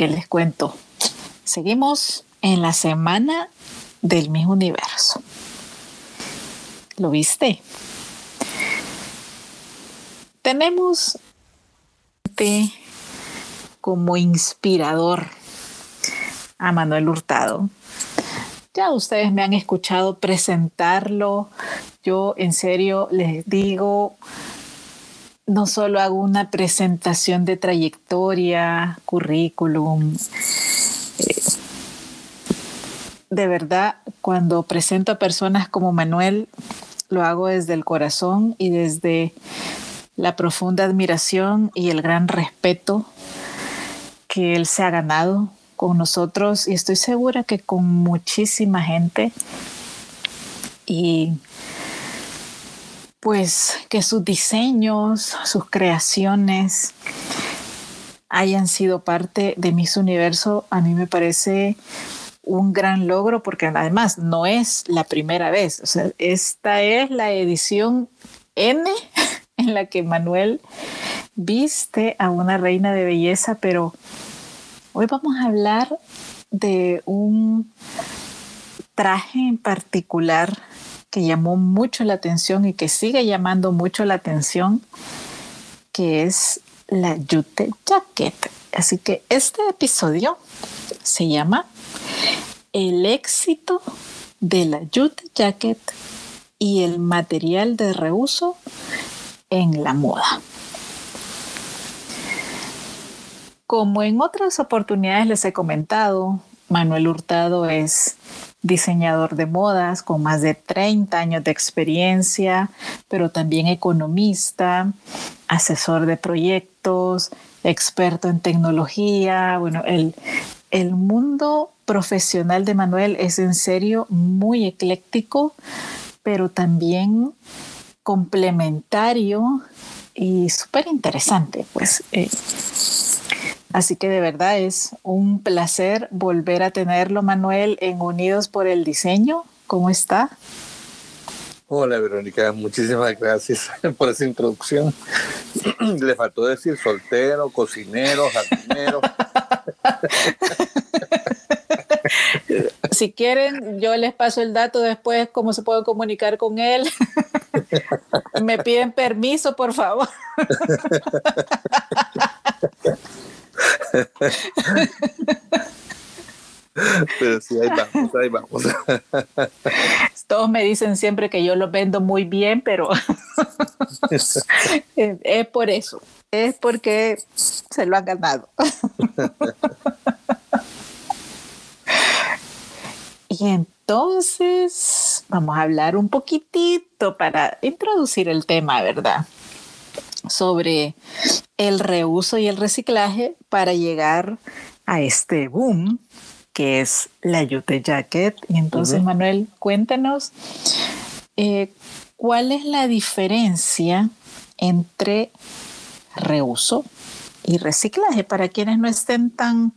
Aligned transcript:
¿qué 0.00 0.08
les 0.08 0.26
cuento? 0.26 0.74
Seguimos 1.44 2.24
en 2.40 2.62
la 2.62 2.72
semana 2.72 3.50
del 4.00 4.30
mismo 4.30 4.54
universo. 4.54 5.22
¿Lo 6.96 7.10
viste? 7.10 7.60
Tenemos 10.40 11.18
como 13.82 14.16
inspirador 14.16 15.26
a 16.56 16.72
Manuel 16.72 17.06
Hurtado. 17.06 17.68
Ya 18.72 18.92
ustedes 18.92 19.30
me 19.30 19.42
han 19.42 19.52
escuchado 19.52 20.18
presentarlo. 20.18 21.50
Yo 22.02 22.32
en 22.38 22.54
serio 22.54 23.06
les 23.10 23.44
digo, 23.44 24.16
no 25.50 25.66
solo 25.66 26.00
hago 26.00 26.14
una 26.14 26.48
presentación 26.48 27.44
de 27.44 27.56
trayectoria, 27.56 29.00
currículum. 29.04 30.14
Eh, 31.18 31.42
de 33.30 33.48
verdad, 33.48 33.96
cuando 34.20 34.62
presento 34.62 35.10
a 35.10 35.18
personas 35.18 35.68
como 35.68 35.92
Manuel, 35.92 36.48
lo 37.08 37.24
hago 37.24 37.48
desde 37.48 37.74
el 37.74 37.84
corazón 37.84 38.54
y 38.58 38.70
desde 38.70 39.34
la 40.14 40.36
profunda 40.36 40.84
admiración 40.84 41.72
y 41.74 41.90
el 41.90 42.00
gran 42.00 42.28
respeto 42.28 43.04
que 44.28 44.54
él 44.54 44.66
se 44.66 44.84
ha 44.84 44.90
ganado 44.90 45.48
con 45.74 45.98
nosotros 45.98 46.68
y 46.68 46.74
estoy 46.74 46.94
segura 46.94 47.42
que 47.42 47.58
con 47.58 47.84
muchísima 47.84 48.82
gente 48.82 49.32
y 50.86 51.32
pues 53.20 53.78
que 53.90 54.02
sus 54.02 54.24
diseños, 54.24 55.36
sus 55.44 55.68
creaciones 55.68 56.94
hayan 58.30 58.66
sido 58.66 59.04
parte 59.04 59.54
de 59.58 59.72
Miss 59.72 59.96
Universo, 59.96 60.64
a 60.70 60.80
mí 60.80 60.94
me 60.94 61.06
parece 61.06 61.76
un 62.42 62.72
gran 62.72 63.06
logro 63.06 63.42
porque 63.42 63.66
además 63.66 64.18
no 64.18 64.46
es 64.46 64.84
la 64.88 65.04
primera 65.04 65.50
vez, 65.50 65.80
o 65.80 65.86
sea, 65.86 66.10
esta 66.18 66.80
es 66.80 67.10
la 67.10 67.30
edición 67.32 68.08
N 68.54 68.90
en 69.58 69.74
la 69.74 69.86
que 69.86 70.02
Manuel 70.02 70.60
viste 71.34 72.16
a 72.18 72.30
una 72.30 72.56
reina 72.56 72.92
de 72.94 73.04
belleza, 73.04 73.56
pero 73.56 73.94
hoy 74.94 75.06
vamos 75.06 75.36
a 75.36 75.46
hablar 75.46 75.98
de 76.50 77.02
un 77.04 77.70
traje 78.94 79.38
en 79.38 79.58
particular 79.58 80.58
que 81.10 81.24
llamó 81.24 81.56
mucho 81.56 82.04
la 82.04 82.14
atención 82.14 82.64
y 82.64 82.72
que 82.72 82.88
sigue 82.88 83.26
llamando 83.26 83.72
mucho 83.72 84.04
la 84.04 84.14
atención, 84.14 84.82
que 85.92 86.22
es 86.22 86.60
la 86.88 87.16
Jute 87.16 87.70
Jacket. 87.84 88.34
Así 88.72 88.98
que 88.98 89.24
este 89.28 89.60
episodio 89.68 90.38
se 91.02 91.28
llama 91.28 91.66
El 92.72 93.04
éxito 93.06 93.82
de 94.38 94.64
la 94.64 94.78
Jute 94.78 95.24
Jacket 95.34 95.78
y 96.58 96.84
el 96.84 96.98
material 96.98 97.76
de 97.76 97.92
reuso 97.92 98.56
en 99.50 99.82
la 99.82 99.94
moda. 99.94 100.40
Como 103.66 104.02
en 104.02 104.20
otras 104.20 104.60
oportunidades 104.60 105.26
les 105.26 105.44
he 105.44 105.52
comentado, 105.52 106.40
Manuel 106.68 107.08
Hurtado 107.08 107.68
es 107.68 108.16
diseñador 108.62 109.36
de 109.36 109.46
modas 109.46 110.02
con 110.02 110.22
más 110.22 110.42
de 110.42 110.54
30 110.54 111.18
años 111.18 111.44
de 111.44 111.50
experiencia, 111.50 112.70
pero 113.08 113.30
también 113.30 113.66
economista, 113.66 114.92
asesor 115.48 116.06
de 116.06 116.16
proyectos, 116.16 117.30
experto 117.64 118.28
en 118.28 118.40
tecnología. 118.40 119.58
Bueno, 119.58 119.82
el, 119.86 120.14
el 120.70 120.94
mundo 120.94 121.70
profesional 121.84 122.64
de 122.64 122.74
Manuel 122.74 123.16
es 123.18 123.38
en 123.38 123.54
serio 123.54 124.06
muy 124.10 124.66
ecléctico, 124.66 125.54
pero 126.22 126.48
también 126.48 127.32
complementario 128.02 129.62
y 130.14 130.50
súper 130.50 130.86
interesante, 130.86 131.64
pues. 131.72 132.02
Eh, 132.12 132.28
así 133.72 133.96
que 133.96 134.08
de 134.08 134.20
verdad 134.20 134.58
es 134.58 134.90
un 135.02 135.42
placer 135.42 136.08
volver 136.10 136.62
a 136.62 136.70
tenerlo, 136.70 137.22
Manuel, 137.22 137.78
en 137.80 138.00
Unidos 138.00 138.48
por 138.48 138.66
el 138.66 138.84
Diseño. 138.84 139.44
¿Cómo 139.66 139.90
está? 139.90 140.30
Hola, 141.72 142.00
Verónica. 142.00 142.50
Muchísimas 142.50 143.16
gracias 143.16 143.70
por 143.96 144.08
esa 144.08 144.24
introducción. 144.24 144.92
Le 146.00 146.16
faltó 146.16 146.46
decir 146.46 146.76
soltero, 146.76 147.48
cocinero, 147.50 148.24
jardinero. 148.32 149.00
si 152.90 153.12
quieren, 153.12 153.80
yo 153.80 153.96
les 153.96 154.12
paso 154.12 154.42
el 154.42 154.52
dato 154.52 154.80
después, 154.80 155.28
cómo 155.30 155.52
se 155.52 155.62
puede 155.62 155.84
comunicar 155.84 156.38
con 156.38 156.58
él. 156.58 156.90
Me 158.42 158.58
piden 158.58 158.90
permiso, 158.90 159.54
por 159.54 159.72
favor. 159.72 160.08
Todos 170.26 170.48
me 170.48 170.62
dicen 170.64 170.96
siempre 170.96 171.28
que 171.28 171.44
yo 171.44 171.56
los 171.56 171.70
vendo 171.70 172.00
muy 172.00 172.24
bien, 172.24 172.62
pero 172.62 172.88
es 174.96 175.46
por 175.48 175.70
eso, 175.70 176.00
es 176.30 176.54
porque 176.54 177.18
se 177.34 177.86
lo 177.86 177.96
han 177.96 178.04
ganado. 178.04 178.48
Y 183.28 183.46
entonces 183.46 185.24
vamos 185.28 185.56
a 185.56 185.62
hablar 185.62 185.96
un 185.96 186.08
poquitito 186.08 187.16
para 187.16 187.58
introducir 187.62 188.28
el 188.28 188.44
tema, 188.46 188.82
¿verdad? 188.82 189.26
Sobre 190.28 190.94
el 191.56 191.80
reuso 191.80 192.38
y 192.38 192.46
el 192.46 192.56
reciclaje 192.56 193.34
para 193.48 193.74
llegar 193.74 194.38
a 194.86 195.00
este 195.00 195.48
boom 195.48 195.98
que 196.52 196.80
es 196.80 197.08
la 197.22 197.42
Yute 197.42 197.80
Jacket. 197.80 198.36
Y 198.48 198.58
entonces, 198.58 199.02
Manuel, 199.02 199.48
cuéntanos 199.58 200.32
eh, 201.36 201.72
cuál 202.16 202.52
es 202.52 202.64
la 202.64 202.86
diferencia 202.86 204.10
entre 204.58 205.30
reuso 206.16 206.84
y 207.44 207.56
reciclaje 207.58 208.24
para 208.24 208.48
quienes 208.48 208.78
no 208.78 208.88
estén 208.88 209.30
tan 209.30 209.72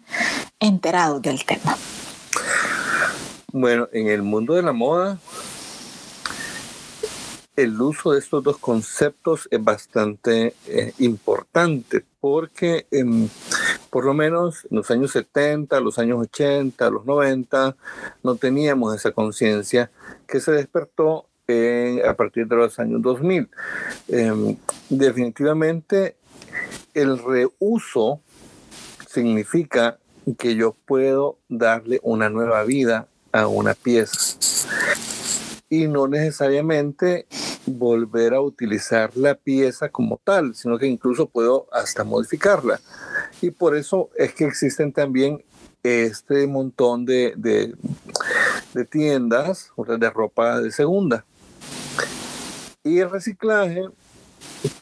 enterados 0.59 1.21
del 1.21 1.45
tema. 1.45 1.77
Bueno, 3.51 3.87
en 3.93 4.07
el 4.07 4.23
mundo 4.23 4.55
de 4.55 4.63
la 4.63 4.73
moda, 4.73 5.19
el 7.56 7.80
uso 7.80 8.12
de 8.12 8.19
estos 8.19 8.44
dos 8.44 8.58
conceptos 8.58 9.47
es 9.52 9.64
bastante 9.64 10.56
eh, 10.68 10.94
importante 11.00 12.03
porque 12.20 12.88
em, 12.90 13.29
por 13.90 14.05
lo 14.05 14.14
menos 14.14 14.66
en 14.72 14.78
los 14.78 14.90
años 14.90 15.11
70, 15.11 15.79
los 15.79 16.00
años 16.00 16.20
80, 16.22 16.90
los 16.90 17.05
90, 17.05 17.76
no 18.23 18.35
teníamos 18.35 18.96
esa 18.96 19.11
conciencia 19.11 19.91
que 20.28 20.40
se 20.40 20.52
despertó 20.52 21.28
a 22.05 22.14
partir 22.14 22.47
de 22.47 22.55
los 22.55 22.79
años 22.79 23.02
2000. 23.02 23.50
Em, 24.08 24.58
definitivamente 24.90 26.16
el 26.94 27.20
reuso 27.20 28.22
significa 29.08 29.99
que 30.38 30.56
yo 30.56 30.76
puedo 30.85 31.38
darle 31.49 31.99
una 32.02 32.29
nueva 32.29 32.64
vida 32.64 33.08
a 33.32 33.47
una 33.47 33.73
pieza 33.73 34.38
y 35.70 35.88
no 35.88 36.08
necesariamente 36.08 37.26
volver 37.65 38.33
a 38.33 38.41
utilizar 38.41 39.15
la 39.15 39.35
pieza 39.35 39.89
como 39.89 40.19
tal, 40.23 40.55
sino 40.55 40.77
que 40.77 40.87
incluso 40.87 41.27
puedo 41.27 41.67
hasta 41.71 42.03
modificarla. 42.03 42.79
Y 43.41 43.51
por 43.51 43.75
eso 43.75 44.09
es 44.17 44.33
que 44.33 44.45
existen 44.45 44.91
también 44.91 45.43
este 45.81 46.47
montón 46.47 47.05
de, 47.05 47.33
de, 47.35 47.75
de 48.73 48.85
tiendas 48.85 49.71
de 49.77 50.09
ropa 50.09 50.59
de 50.61 50.71
segunda. 50.71 51.25
Y 52.83 52.99
el 52.99 53.09
reciclaje 53.09 53.85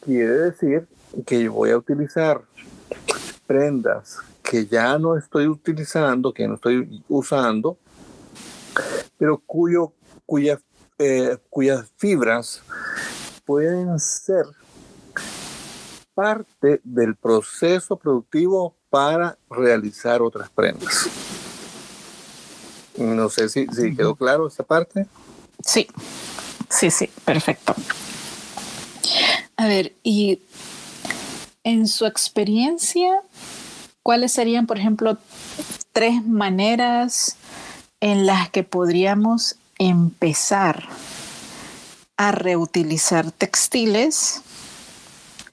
quiere 0.00 0.32
decir 0.32 0.88
que 1.26 1.48
voy 1.48 1.70
a 1.70 1.76
utilizar 1.76 2.42
prendas 3.46 4.18
que 4.42 4.66
ya 4.66 4.98
no 4.98 5.16
estoy 5.16 5.46
utilizando, 5.46 6.32
que 6.32 6.46
no 6.46 6.54
estoy 6.54 7.02
usando, 7.08 7.78
pero 9.16 9.38
cuyo, 9.38 9.92
cuya, 10.26 10.60
eh, 10.98 11.36
cuyas 11.50 11.90
fibras 11.96 12.62
pueden 13.44 13.98
ser 13.98 14.44
parte 16.14 16.80
del 16.84 17.16
proceso 17.16 17.96
productivo 17.96 18.76
para 18.90 19.38
realizar 19.50 20.20
otras 20.22 20.50
prendas. 20.50 21.08
No 22.98 23.28
sé 23.30 23.48
si, 23.48 23.66
si 23.68 23.96
quedó 23.96 24.14
claro 24.14 24.46
esta 24.46 24.62
parte. 24.62 25.06
Sí, 25.64 25.88
sí, 26.68 26.90
sí, 26.90 27.08
perfecto. 27.24 27.74
A 29.56 29.66
ver, 29.66 29.94
y 30.02 30.40
en 31.64 31.86
su 31.86 32.04
experiencia, 32.06 33.22
¿cuáles 34.02 34.32
serían, 34.32 34.66
por 34.66 34.78
ejemplo, 34.78 35.16
tres 35.92 36.24
maneras 36.26 37.36
en 38.00 38.26
las 38.26 38.50
que 38.50 38.64
podríamos 38.64 39.56
empezar 39.88 40.88
a 42.16 42.30
reutilizar 42.32 43.32
textiles 43.32 44.42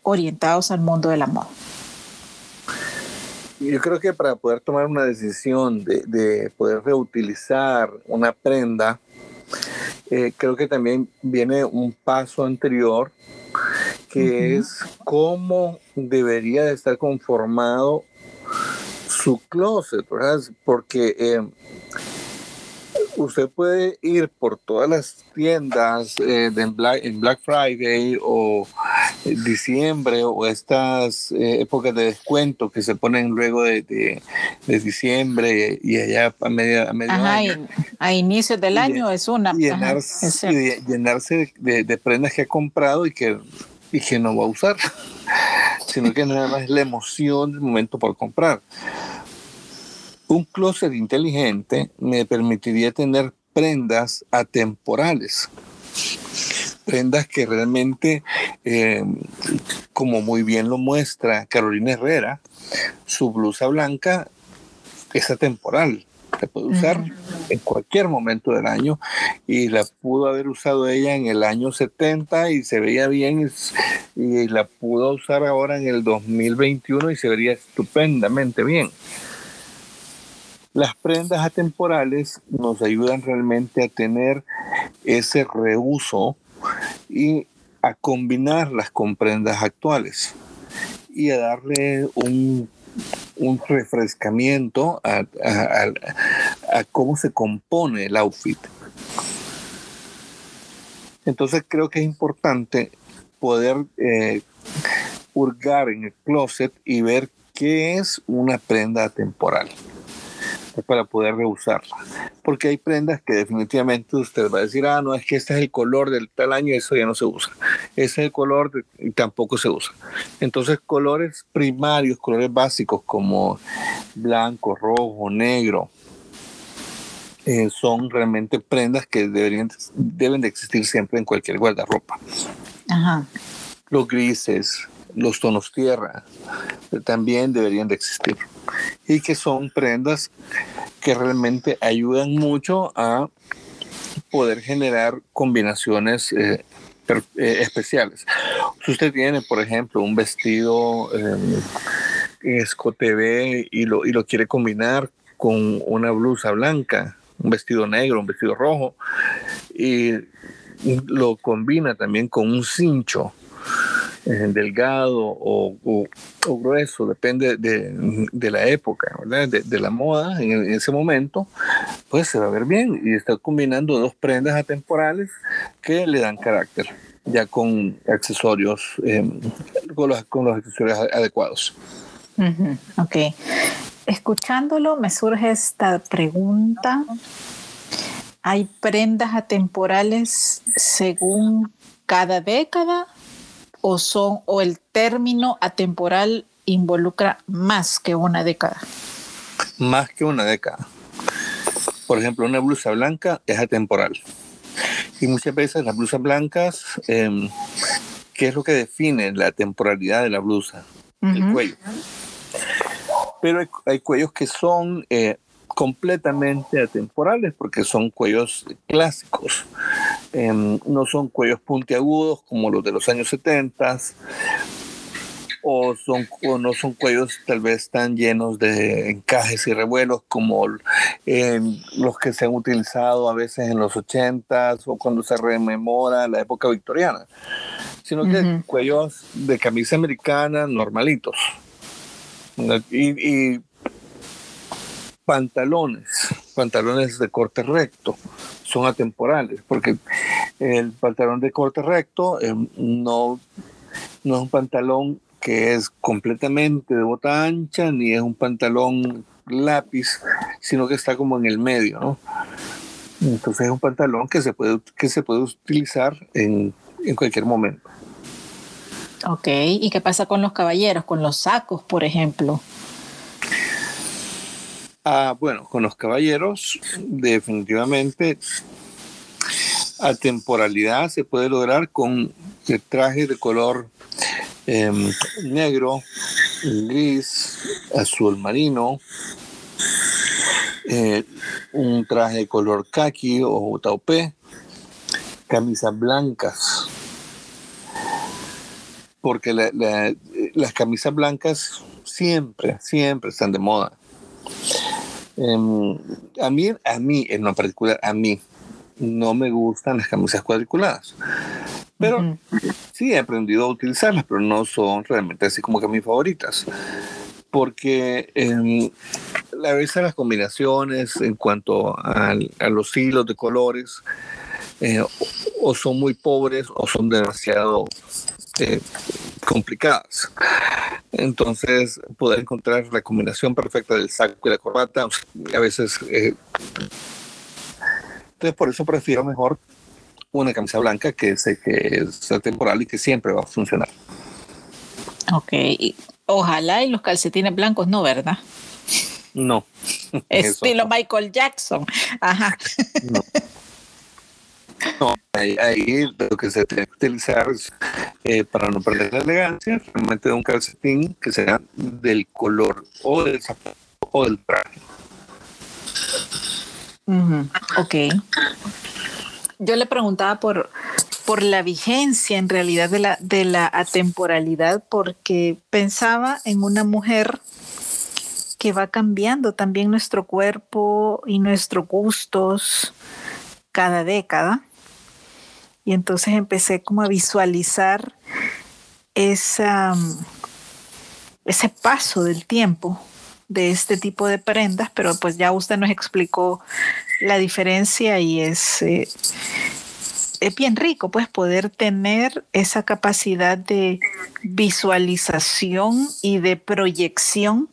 orientados 0.03 0.71
al 0.71 0.81
mundo 0.81 1.09
de 1.09 1.17
la 1.17 1.27
moda? 1.27 1.49
Yo 3.59 3.79
creo 3.81 3.99
que 3.99 4.13
para 4.13 4.35
poder 4.35 4.61
tomar 4.61 4.85
una 4.85 5.03
decisión 5.03 5.83
de, 5.83 6.51
poder 6.55 6.81
reutilizar 6.83 7.91
una 8.07 8.31
prenda, 8.31 8.99
eh, 10.09 10.31
creo 10.37 10.55
que 10.55 10.67
también 10.67 11.09
viene 11.21 11.65
un 11.65 11.91
paso 11.91 12.45
anterior, 12.45 13.11
que 14.09 14.57
es 14.57 14.79
cómo 15.03 15.79
debería 15.95 16.63
de 16.63 16.73
estar 16.73 16.97
conformado 16.97 18.03
su 19.07 19.39
closet, 19.49 20.07
¿verdad? 20.09 20.39
Porque 20.63 21.15
eh, 21.19 21.41
usted 23.23 23.49
puede 23.49 23.97
ir 24.01 24.29
por 24.29 24.57
todas 24.57 24.89
las 24.89 25.25
tiendas 25.35 26.15
eh, 26.19 26.51
en, 26.55 26.75
Black, 26.75 27.39
Friday 27.43 28.17
o 28.21 28.67
diciembre 29.23 30.23
o 30.23 30.45
estas 30.45 31.31
eh, 31.31 31.61
épocas 31.61 31.93
de 31.95 32.05
descuento 32.05 32.69
que 32.69 32.81
se 32.81 32.95
ponen 32.95 33.29
luego 33.29 33.63
de, 33.63 34.21
diciembre 34.67 35.79
y 35.81 35.97
allá 35.97 36.33
a 36.39 36.49
media, 36.49 36.89
a 36.89 36.93
medio 36.93 37.11
año. 37.11 37.67
a 37.99 38.13
inicios 38.13 38.59
del 38.59 38.77
año 38.77 39.09
es 39.09 39.27
una. 39.27 39.53
Llenarse, 39.53 40.81
llenarse 40.87 41.53
de, 41.59 41.97
prendas 41.97 42.33
que 42.33 42.43
ha 42.43 42.47
comprado 42.47 43.05
y 43.05 43.11
que, 43.11 43.37
y 43.91 43.99
que 43.99 44.19
no 44.19 44.35
va 44.35 44.45
a 44.45 44.47
usar, 44.47 44.77
sino 45.87 46.13
que 46.13 46.25
nada 46.25 46.47
más 46.47 46.63
es 46.63 46.69
la 46.69 46.81
emoción 46.81 47.51
del 47.51 47.61
momento 47.61 47.99
por 47.99 48.15
comprar. 48.15 48.61
Un 50.29 50.43
closet 50.43 50.93
inteligente 50.93 51.89
me 51.97 52.23
permitiría 52.23 52.91
tener 52.91 53.33
prendas 53.51 54.23
atemporales, 54.29 55.49
prendas 56.85 57.27
que 57.27 57.47
realmente, 57.47 58.21
eh, 58.63 59.03
como 59.91 60.21
muy 60.21 60.43
bien 60.43 60.69
lo 60.69 60.77
muestra 60.77 61.47
Carolina 61.47 61.93
Herrera, 61.93 62.41
su 63.07 63.31
blusa 63.31 63.65
blanca 63.69 64.27
es 65.13 65.31
atemporal, 65.31 66.05
se 66.39 66.47
puede 66.47 66.67
usar 66.67 67.03
en 67.49 67.57
cualquier 67.57 68.07
momento 68.07 68.51
del 68.51 68.67
año 68.67 68.99
y 69.47 69.69
la 69.69 69.83
pudo 69.99 70.27
haber 70.27 70.47
usado 70.47 70.87
ella 70.87 71.15
en 71.15 71.25
el 71.25 71.43
año 71.43 71.71
70 71.71 72.51
y 72.51 72.61
se 72.61 72.79
veía 72.79 73.07
bien 73.07 73.51
y 74.15 74.47
la 74.47 74.65
pudo 74.65 75.11
usar 75.13 75.43
ahora 75.43 75.77
en 75.77 75.87
el 75.87 76.03
2021 76.03 77.09
y 77.09 77.15
se 77.15 77.29
vería 77.29 77.53
estupendamente 77.53 78.63
bien. 78.63 78.91
Las 80.73 80.95
prendas 80.95 81.43
atemporales 81.43 82.41
nos 82.47 82.83
ayudan 82.83 83.23
realmente 83.23 83.85
a 83.85 83.87
tener 83.87 84.43
ese 85.03 85.43
reuso 85.43 86.37
y 87.09 87.47
a 87.81 87.95
combinarlas 87.95 88.91
con 88.91 89.15
prendas 89.15 89.63
actuales 89.63 90.35
y 91.09 91.31
a 91.31 91.39
darle 91.39 92.07
un, 92.13 92.69
refrescamiento 93.67 95.01
a, 95.03 95.25
cómo 96.91 97.17
se 97.17 97.31
compone 97.31 98.05
el 98.05 98.15
outfit. 98.15 98.59
Entonces 101.25 101.63
creo 101.67 101.89
que 101.89 101.99
es 101.99 102.05
importante 102.05 102.91
poder 103.39 103.85
eh, 103.97 104.43
hurgar 105.33 105.89
en 105.89 106.03
el 106.03 106.13
closet 106.25 106.71
y 106.85 107.01
ver 107.01 107.27
qué 107.55 107.97
es 107.97 108.21
una 108.27 108.59
prenda 108.59 109.09
temporal 109.09 109.67
para 110.83 111.03
poder 111.03 111.35
reusarla. 111.35 111.95
Porque 112.43 112.69
hay 112.69 112.77
prendas 112.77 113.21
que 113.21 113.33
definitivamente 113.33 114.15
usted 114.15 114.49
va 114.49 114.59
a 114.59 114.61
decir, 114.61 114.85
ah, 114.85 115.01
no, 115.01 115.13
es 115.13 115.25
que 115.25 115.35
este 115.35 115.53
es 115.53 115.61
el 115.61 115.71
color 115.71 116.09
del 116.09 116.29
tal 116.29 116.53
año 116.53 116.73
eso 116.73 116.95
ya 116.95 117.05
no 117.05 117.15
se 117.15 117.25
usa. 117.25 117.51
Ese 117.95 118.03
es 118.03 118.17
el 118.17 118.31
color 118.31 118.85
y 118.97 119.11
tampoco 119.11 119.57
se 119.57 119.69
usa. 119.69 119.93
Entonces, 120.39 120.79
colores 120.85 121.45
primarios, 121.51 122.17
colores 122.17 122.51
básicos 122.51 123.01
como 123.03 123.59
blanco, 124.15 124.75
rojo, 124.75 125.29
negro, 125.29 125.89
eh, 127.45 127.69
son 127.69 128.09
realmente 128.09 128.59
prendas 128.59 129.07
que 129.07 129.27
deberían, 129.27 129.69
deben 129.95 130.41
de 130.41 130.47
existir 130.47 130.85
siempre 130.85 131.19
en 131.19 131.25
cualquier 131.25 131.57
guardarropa. 131.57 132.19
Ajá. 132.89 133.25
Los 133.89 134.07
grises, 134.07 134.87
los 135.15 135.39
tonos 135.39 135.71
tierra, 135.71 136.23
también 137.03 137.53
deberían 137.53 137.87
de 137.87 137.95
existir. 137.95 138.37
Y 139.07 139.21
que 139.21 139.35
son 139.35 139.69
prendas 139.69 140.31
que 141.01 141.15
realmente 141.15 141.77
ayudan 141.81 142.35
mucho 142.35 142.91
a 142.95 143.27
poder 144.29 144.61
generar 144.61 145.21
combinaciones 145.33 146.31
eh, 146.33 146.63
eh, 147.09 147.57
especiales. 147.61 148.25
Si 148.85 148.91
usted 148.91 149.11
tiene, 149.11 149.41
por 149.41 149.59
ejemplo, 149.59 150.01
un 150.01 150.15
vestido 150.15 151.09
eh, 151.13 151.59
escote 152.41 153.15
B 153.15 153.67
y 153.71 153.85
lo, 153.85 154.05
y 154.05 154.11
lo 154.11 154.25
quiere 154.25 154.47
combinar 154.47 155.09
con 155.37 155.81
una 155.85 156.11
blusa 156.11 156.51
blanca, 156.51 157.17
un 157.39 157.49
vestido 157.49 157.87
negro, 157.87 158.19
un 158.19 158.27
vestido 158.27 158.53
rojo, 158.53 158.95
y 159.73 160.13
lo 161.07 161.35
combina 161.37 161.95
también 161.95 162.27
con 162.27 162.51
un 162.51 162.63
cincho 162.63 163.33
delgado 164.29 165.17
o, 165.17 165.75
grueso, 166.47 167.05
depende 167.07 167.57
de, 167.57 168.51
la 168.51 168.65
época, 168.67 169.19
De, 169.25 169.79
la 169.79 169.89
moda 169.89 170.41
en, 170.41 170.71
ese 170.71 170.91
momento, 170.91 171.47
pues 172.09 172.27
se 172.27 172.39
va 172.39 172.47
a 172.47 172.49
ver 172.49 172.65
bien 172.65 173.01
y 173.03 173.15
está 173.15 173.37
combinando 173.37 173.97
dos 173.99 174.13
prendas 174.15 174.55
atemporales 174.55 175.31
que 175.81 176.05
le 176.05 176.19
dan 176.19 176.37
carácter, 176.37 176.87
ya 177.25 177.45
con 177.45 177.97
accesorios, 178.07 178.95
em, 179.03 179.39
con, 179.95 180.09
los, 180.09 180.23
con, 180.25 180.45
los, 180.45 180.57
accesorios 180.57 180.99
adecuados. 181.11 181.75
Ok. 182.97 183.33
Escuchándolo, 184.05 184.95
me 184.95 185.09
surge 185.09 185.51
esta 185.51 185.99
pregunta. 185.99 187.03
¿Hay 188.41 188.69
prendas 188.79 189.35
atemporales 189.35 190.61
según 190.75 191.71
cada 192.05 192.41
década 192.41 193.07
o 193.81 193.97
son 193.97 194.39
o 194.45 194.61
el 194.61 194.79
término 194.79 195.57
atemporal 195.61 196.45
involucra 196.65 197.39
más 197.47 197.99
que 197.99 198.15
una 198.15 198.43
década? 198.43 198.77
Más 199.77 200.09
que 200.09 200.25
una 200.25 200.45
década. 200.45 200.87
Por 202.07 202.19
ejemplo, 202.19 202.45
una 202.45 202.59
blusa 202.59 202.91
blanca 202.91 203.41
es 203.45 203.59
atemporal. 203.59 204.19
Y 205.21 205.27
muchas 205.27 205.53
veces 205.53 205.83
las 205.83 205.95
blusas 205.95 206.21
blancas, 206.21 206.83
em, 207.07 207.49
¿qué 208.33 208.47
es 208.47 208.55
lo 208.55 208.63
que 208.63 208.71
define 208.71 209.31
la 209.33 209.51
temporalidad 209.51 210.23
de 210.23 210.29
la 210.29 210.39
blusa? 210.39 210.83
El 211.21 211.51
cuello. 211.51 211.75
Pero 213.41 213.67
hay, 213.85 213.99
cuellos 213.99 214.31
que 214.31 214.47
son 214.47 215.05
eh, 215.09 215.37
completamente 215.67 216.81
atemporales 216.81 217.53
porque 217.57 217.83
son 217.83 218.09
cuellos 218.09 218.65
clásicos. 218.87 219.65
Em, 220.31 220.79
no 220.85 221.05
son 221.05 221.27
cuellos 221.27 221.59
puntiagudos 221.59 222.43
como 222.43 222.69
los 222.69 222.83
de 222.83 222.91
los 222.91 223.09
años 223.09 223.29
70 223.29 223.97
o, 225.63 225.95
son, 225.95 226.27
no 226.61 226.73
son 226.73 226.93
cuellos 226.93 227.39
tal 227.47 227.59
vez 227.59 227.89
tan 227.89 228.15
llenos 228.15 228.59
de 228.59 229.09
encajes 229.09 229.65
y 229.67 229.73
revuelos 229.73 230.21
como 230.27 230.65
em, 231.25 231.81
los 231.97 232.17
que 232.19 232.31
se 232.31 232.45
han 232.45 232.53
utilizado 232.53 233.27
a 233.27 233.33
veces 233.33 233.69
en 233.69 233.79
los 233.79 233.97
80 233.97 234.77
o 234.85 234.97
cuando 234.97 235.23
se 235.23 235.35
rememora 235.35 236.27
la 236.27 236.41
época 236.41 236.69
victoriana, 236.69 237.25
sino 238.03 238.23
que 238.23 238.61
cuellos 238.67 239.25
de 239.33 239.57
camisa 239.57 239.95
americana 239.95 240.67
normalitos. 240.67 241.35
Y, 242.91 243.53
y 243.55 243.61
pantalones, 245.25 246.27
pantalones 246.55 247.17
de 247.19 247.29
corte 247.29 247.63
recto, 247.63 248.17
son 248.69 248.85
atemporales, 248.85 249.61
porque 249.67 249.97
el 250.59 250.91
pantalón 250.91 251.39
de 251.39 251.51
corte 251.51 251.81
recto 251.81 252.39
eh, 252.39 252.53
no, 252.77 253.39
no 254.23 254.35
es 254.35 254.41
un 254.41 254.49
pantalón 254.49 255.19
que 255.39 255.73
es 255.73 255.89
completamente 255.89 256.93
de 256.93 257.01
bota 257.01 257.45
ancha, 257.45 257.91
ni 257.91 258.13
es 258.13 258.21
un 258.21 258.35
pantalón 258.35 259.25
lápiz, 259.47 260.21
sino 260.59 260.87
que 260.87 260.93
está 260.93 261.17
como 261.17 261.37
en 261.39 261.47
el 261.47 261.57
medio. 261.57 262.17
Entonces 263.21 263.65
es 263.65 263.71
un 263.71 263.79
pantalón 263.79 264.27
que 264.27 264.41
se 264.41 264.53
puede, 264.53 264.79
que 264.95 265.09
se 265.09 265.23
puede 265.23 265.41
utilizar 265.41 266.15
en, 266.33 266.73
en 267.03 267.15
cualquier 267.15 267.45
momento. 267.45 267.89
Ok, 269.25 269.47
¿y 269.47 269.89
qué 269.89 269.99
pasa 269.99 270.27
con 270.27 270.41
los 270.41 270.53
caballeros, 270.53 271.05
con 271.05 271.21
los 271.21 271.37
sacos, 271.37 271.81
por 271.83 272.03
ejemplo? 272.03 272.61
Ah, 275.05 275.33
bueno, 275.39 275.63
con 275.63 275.81
los 275.83 275.95
caballeros, 275.95 276.77
definitivamente, 276.97 278.37
a 279.99 280.13
temporalidad 280.13 281.09
se 281.09 281.23
puede 281.23 281.47
lograr 281.47 281.89
con 281.89 282.33
trajes 282.89 283.29
de 283.29 283.37
color 283.37 283.89
em, 284.67 285.09
negro, 285.43 286.03
gris, 286.63 287.57
azul 287.95 288.37
marino, 288.37 288.99
eh, 290.89 291.23
un 291.71 292.05
traje 292.05 292.45
color 292.47 292.85
khaki 292.89 293.39
o 293.41 293.79
taupé, 293.81 294.33
camisas 295.47 295.97
blancas, 295.97 296.87
porque 299.21 299.53
las 299.53 300.73
camisas 300.73 301.15
blancas 301.15 301.83
siempre, 302.03 302.77
siempre 302.81 303.29
están 303.29 303.53
de 303.53 303.59
moda. 303.59 303.93
Em, 305.39 305.97
a 306.41 306.49
mí, 306.49 306.69
a 306.83 306.99
mí 306.99 307.25
en 307.29 307.43
lo 307.43 307.55
particular, 307.55 307.97
a 308.03 308.13
mí 308.13 308.39
no 308.97 309.33
me 309.33 309.49
gustan 309.49 309.97
las 309.97 310.07
camisas 310.07 310.41
cuadriculadas. 310.41 311.15
Pero 311.97 312.37
sí 312.93 313.13
he 313.13 313.19
aprendido 313.19 313.65
a 313.65 313.69
utilizarlas, 313.69 314.25
pero 314.25 314.39
no 314.41 314.65
son 314.65 315.03
realmente 315.03 315.45
así 315.45 315.61
como 315.61 315.79
que 315.79 315.87
mis 315.87 316.03
favoritas. 316.03 316.65
Porque 317.51 318.31
eh, 318.35 318.91
a 319.65 319.73
veces 319.73 320.03
las 320.03 320.13
combinaciones 320.13 321.15
en 321.17 321.35
cuanto 321.35 321.97
a, 321.97 322.35
los 322.69 322.95
hilos 322.95 323.25
de 323.25 323.35
colores 323.35 324.01
eh, 324.81 325.03
o 325.61 325.75
son 325.75 325.99
muy 325.99 326.13
pobres 326.13 326.67
o 326.73 326.85
son 326.87 327.09
demasiado 327.09 327.85
eh, 328.59 328.79
complicadas. 329.45 330.31
Entonces, 331.11 331.99
poder 332.17 332.39
encontrar 332.39 332.87
la 332.91 333.01
combinación 333.01 333.55
perfecta 333.55 333.95
del 333.95 334.09
saco 334.09 334.47
y 334.47 334.49
la 334.49 334.57
corbata, 334.57 335.07
a 335.53 335.59
veces... 335.59 335.99
Eh, 336.09 336.33
entonces, 338.33 338.55
por 338.55 338.69
eso 338.69 338.85
prefiero 338.85 339.23
mejor 339.23 339.59
una 340.31 340.53
camisa 340.53 340.79
blanca 340.79 341.11
que 341.11 341.35
sé 341.35 341.59
que 341.59 341.71
es 341.71 342.29
temporal 342.41 342.81
y 342.81 342.85
que 342.85 342.97
siempre 342.97 343.33
va 343.33 343.41
a 343.41 343.45
funcionar. 343.45 343.89
Ok, 345.33 345.53
ojalá 346.25 346.83
y 346.83 346.89
los 346.89 347.01
calcetines 347.01 347.53
blancos 347.53 347.87
no, 347.87 348.01
¿verdad? 348.01 348.37
No. 349.33 349.65
Estilo 350.29 350.87
Michael 350.87 351.31
Jackson. 351.31 351.85
Ajá. 352.21 352.57
No. 353.03 353.21
No, 354.99 355.13
ahí, 355.33 356.07
lo 356.17 356.37
que 356.37 356.51
se 356.51 356.65
tiene 356.65 356.85
que 356.85 356.93
utilizar 356.93 357.47
eh, 358.23 358.43
para 358.43 358.69
no 358.69 358.81
perder 358.81 359.13
la 359.13 359.19
elegancia, 359.19 359.81
realmente 359.93 360.31
un 360.31 360.43
calcetín 360.43 361.15
que 361.21 361.31
sea 361.31 361.61
del 361.73 362.27
color 362.27 362.85
o 363.03 363.23
del 363.23 363.41
zapato 363.41 363.77
o 364.11 364.25
del 364.25 364.39
traje. 364.39 364.79
Ok. 367.77 367.95
Yo 369.57 369.75
le 369.75 369.85
preguntaba 369.85 370.39
por, 370.39 370.69
por 371.25 371.43
la 371.43 371.61
vigencia 371.63 372.37
en 372.37 372.49
realidad 372.49 372.89
de 372.89 372.99
la, 372.99 373.17
de 373.19 373.45
la 373.45 373.69
atemporalidad, 373.71 374.83
porque 374.89 375.57
pensaba 375.69 376.39
en 376.45 376.63
una 376.63 376.83
mujer 376.83 377.39
que 378.57 378.73
va 378.73 378.87
cambiando 378.87 379.53
también 379.53 379.89
nuestro 379.89 380.25
cuerpo 380.25 381.21
y 381.25 381.39
nuestros 381.39 381.87
gustos 381.87 382.93
cada 383.71 384.03
década. 384.03 384.61
Y 385.89 385.93
entonces 385.93 386.35
empecé 386.35 386.83
como 386.83 387.01
a 387.01 387.07
visualizar 387.07 388.13
esa, 389.15 389.95
ese 391.45 391.69
paso 391.69 392.23
del 392.23 392.45
tiempo 392.45 393.01
de 393.47 393.71
este 393.71 393.97
tipo 393.97 394.27
de 394.27 394.37
prendas, 394.37 394.91
pero 394.93 395.15
pues 395.15 395.37
ya 395.37 395.51
usted 395.51 395.77
nos 395.79 395.89
explicó 395.89 396.61
la 397.21 397.39
diferencia 397.39 398.19
y 398.19 398.39
es, 398.39 398.83
eh, 398.83 399.07
es 400.41 400.53
bien 400.53 400.75
rico 400.75 401.09
pues 401.09 401.27
poder 401.27 401.71
tener 401.71 402.45
esa 402.53 402.83
capacidad 402.83 403.57
de 403.57 403.99
visualización 404.43 406.07
y 406.21 406.37
de 406.37 406.55
proyección 406.55 407.67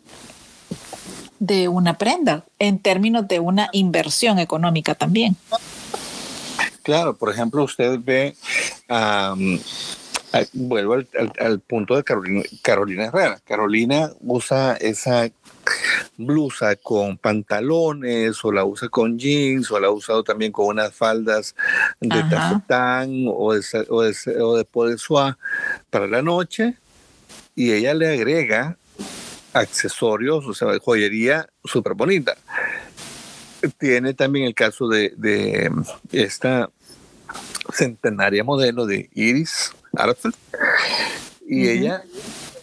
de 1.39 1.69
una 1.69 1.99
prenda 1.99 2.47
en 2.59 2.79
términos 2.79 3.29
de 3.29 3.41
una 3.41 3.69
inversión 3.73 4.39
económica 4.39 4.95
también. 4.95 5.37
Claro, 6.87 7.17
por 7.17 7.33
ejemplo, 7.33 7.65
usted 7.65 7.99
ve, 7.99 8.37
vuelvo 10.53 10.95
al, 10.95 11.59
punto 11.59 11.97
de 11.97 12.05
Carolina, 12.05 12.45
Carolina 12.63 13.07
Herrera. 13.07 13.41
Carolina 13.45 14.13
usa 14.21 14.77
esa 14.77 15.29
blusa 16.17 16.77
con 16.77 17.19
pantalones 17.19 18.45
o 18.45 18.53
la 18.53 18.65
usa 18.65 18.89
con 18.89 19.19
jeans 19.19 19.69
o 19.73 19.81
la 19.81 19.89
ha 19.89 19.91
usado 19.91 20.23
también 20.23 20.53
con 20.53 20.67
unas 20.67 20.95
faldas 20.95 21.57
de 21.99 22.23
tafetán 22.31 23.25
o 23.35 23.53
de, 23.53 23.65
o 23.89 24.03
de, 24.03 24.41
o 24.41 24.57
de 24.57 24.65
para 25.91 26.07
la 26.07 26.23
noche 26.23 26.77
y 27.57 27.73
ella 27.73 27.95
le 27.95 28.15
agrega 28.15 28.77
accesorios, 29.55 30.47
o 30.47 30.55
sea, 30.55 30.69
joyería 30.79 31.49
súper 31.65 31.95
bonita. 31.95 32.37
Tiene 33.77 34.15
también 34.15 34.47
el 34.47 34.55
caso 34.55 34.87
de, 34.87 35.13
de 35.17 35.69
esta 36.13 36.71
centenaria 37.73 38.45
modelo 38.45 38.87
de 38.87 39.09
Iris 39.15 39.73
Arthur. 39.95 40.35
Y 41.47 41.69
ella, 41.69 42.03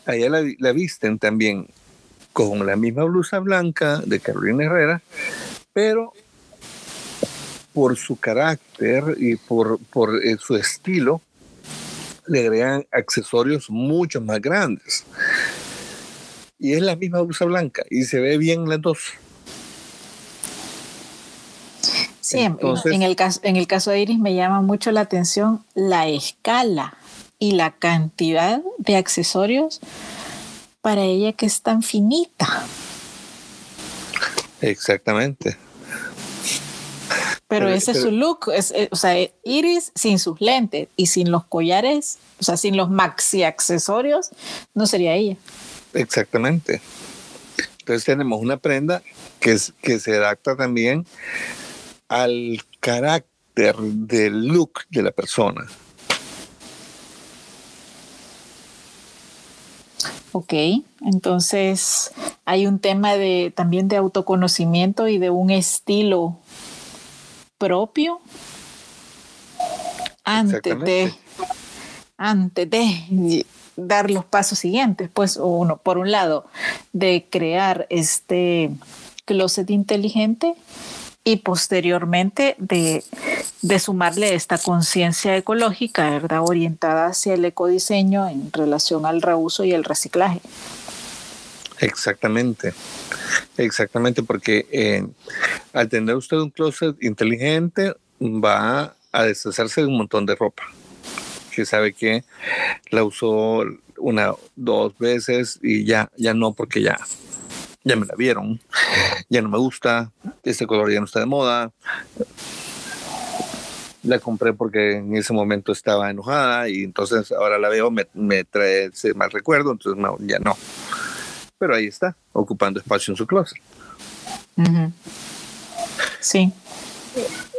a 0.05 0.15
ella 0.15 0.29
la, 0.59 0.71
visten 0.71 1.19
también 1.19 1.67
con 2.33 2.65
la 2.65 2.75
misma 2.75 3.03
blusa 3.03 3.39
blanca 3.39 4.01
de 4.05 4.19
Carolina 4.19 4.65
Herrera, 4.65 5.01
pero 5.71 6.13
por 7.73 7.97
su 7.97 8.19
carácter 8.19 9.15
y 9.17 9.35
por, 9.35 9.79
por 9.79 10.23
eh, 10.23 10.37
su 10.39 10.55
estilo, 10.55 11.21
le 12.27 12.41
agregan 12.41 12.85
accesorios 12.91 13.69
mucho 13.69 14.21
más 14.21 14.41
grandes. 14.41 15.05
Y 16.59 16.73
es 16.73 16.81
la 16.81 16.95
misma 16.95 17.21
blusa 17.21 17.45
blanca 17.45 17.83
y 17.89 18.03
se 18.03 18.19
ve 18.19 18.37
bien 18.37 18.69
las 18.69 18.81
dos. 18.81 19.13
Sí, 22.23 22.39
en, 22.39 23.01
el 23.01 23.17
caso, 23.17 23.41
en 23.43 23.57
el 23.57 23.67
caso 23.67 23.91
de 23.91 23.99
Iris 23.99 24.17
me 24.17 24.33
llama 24.33 24.61
mucho 24.61 24.93
la 24.93 25.01
atención 25.01 25.65
la 25.73 26.07
escala 26.07 26.95
y 27.37 27.51
la 27.51 27.71
cantidad 27.71 28.61
de 28.77 28.95
accesorios 28.95 29.81
para 30.79 31.01
ella 31.01 31.33
que 31.33 31.45
es 31.45 31.61
tan 31.61 31.83
finita. 31.83 32.65
Exactamente. 34.61 35.57
Pero, 37.49 37.67
ese 37.67 37.91
es 37.91 38.01
su 38.01 38.09
look, 38.09 38.49
es, 38.55 38.71
eh, 38.71 38.87
o 38.89 38.95
sea, 38.95 39.15
Iris 39.43 39.91
sin 39.93 40.17
sus 40.17 40.39
lentes 40.39 40.87
y 40.95 41.07
sin 41.07 41.29
los 41.29 41.43
collares, 41.43 42.19
o 42.39 42.43
sea, 42.43 42.55
sin 42.55 42.77
los 42.77 42.89
maxi 42.89 43.43
accesorios, 43.43 44.29
no 44.73 44.87
sería 44.87 45.13
ella. 45.13 45.35
Exactamente. 45.93 46.81
Entonces 47.79 48.05
tenemos 48.05 48.41
una 48.41 48.55
prenda 48.55 49.03
que, 49.41 49.57
que 49.81 49.99
se 49.99 50.15
adapta 50.15 50.55
también 50.55 51.05
al 52.13 52.61
carácter 52.79 53.75
del 53.75 54.45
look 54.45 54.81
de 54.89 55.01
la 55.01 55.11
persona. 55.11 55.65
Ok, 60.31 60.53
entonces 61.01 62.11
hay 62.45 62.67
un 62.67 62.79
tema 62.79 63.15
de 63.15 63.51
también 63.55 63.87
de 63.87 63.97
autoconocimiento 63.97 65.07
y 65.07 65.17
de 65.17 65.31
un 65.31 65.49
estilo 65.49 66.37
propio 67.57 68.19
antes 70.23 70.79
de 70.79 71.13
antes 72.17 72.69
de 72.69 73.45
dar 73.75 74.11
los 74.11 74.23
pasos 74.23 74.59
siguientes, 74.59 75.09
pues 75.11 75.37
uno 75.37 75.77
por 75.77 75.97
un 75.97 76.11
lado 76.11 76.45
de 76.93 77.25
crear 77.29 77.87
este 77.89 78.71
closet 79.25 79.69
inteligente 79.71 80.55
y 81.23 81.37
posteriormente 81.37 82.55
de, 82.57 83.03
sumarle 83.79 84.35
esta 84.35 84.57
conciencia 84.57 85.35
ecológica, 85.37 86.09
¿verdad? 86.09 86.41
Orientada 86.41 87.07
hacia 87.07 87.33
el 87.35 87.45
ecodiseño 87.45 88.27
en 88.27 88.51
relación 88.51 89.05
al 89.05 89.21
reuso 89.21 89.63
y 89.63 89.71
el 89.71 89.83
reciclaje. 89.83 90.41
Exactamente, 91.79 92.73
exactamente, 93.57 94.23
porque 94.23 94.67
eh, 94.71 95.05
al 95.73 95.89
tener 95.89 96.15
usted 96.15 96.37
un 96.37 96.49
closet 96.49 97.01
inteligente 97.01 97.93
va 98.21 98.95
a 99.11 99.23
deshacerse 99.23 99.81
de 99.81 99.87
un 99.87 99.97
montón 99.97 100.25
de 100.25 100.35
ropa 100.35 100.63
que 101.53 101.65
sabe 101.65 101.93
que 101.93 102.23
la 102.89 103.03
usó 103.03 103.63
una, 103.97 104.33
dos 104.55 104.97
veces 104.97 105.59
y 105.61 105.85
ya, 105.85 106.09
ya 106.17 106.33
no, 106.33 106.53
porque 106.53 106.81
ya 106.81 106.97
ya 107.83 107.95
me 107.95 108.05
la 108.05 108.15
vieron, 108.15 108.59
ya 109.29 109.41
no 109.41 109.49
me 109.49 109.57
gusta, 109.57 110.11
este 110.43 110.65
color 110.65 110.91
ya 110.91 110.99
no 110.99 111.05
está 111.05 111.19
de 111.19 111.25
moda. 111.25 111.71
La 114.03 114.19
compré 114.19 114.53
porque 114.53 114.97
en 114.97 115.15
ese 115.15 115.31
momento 115.31 115.71
estaba 115.71 116.09
enojada 116.09 116.67
y 116.67 116.83
entonces 116.83 117.31
ahora 117.31 117.57
la 117.57 117.69
veo, 117.69 117.89
me, 117.91 118.43
trae 118.43 118.85
ese 118.85 119.13
mal 119.13 119.31
recuerdo, 119.31 119.71
entonces 119.71 120.01
ya 120.21 120.39
no. 120.39 120.57
Pero 121.57 121.75
ahí 121.75 121.87
está, 121.87 122.15
ocupando 122.33 122.79
espacio 122.79 123.11
en 123.11 123.17
su 123.17 123.25
closet. 123.25 123.57
Sí. 126.19 126.51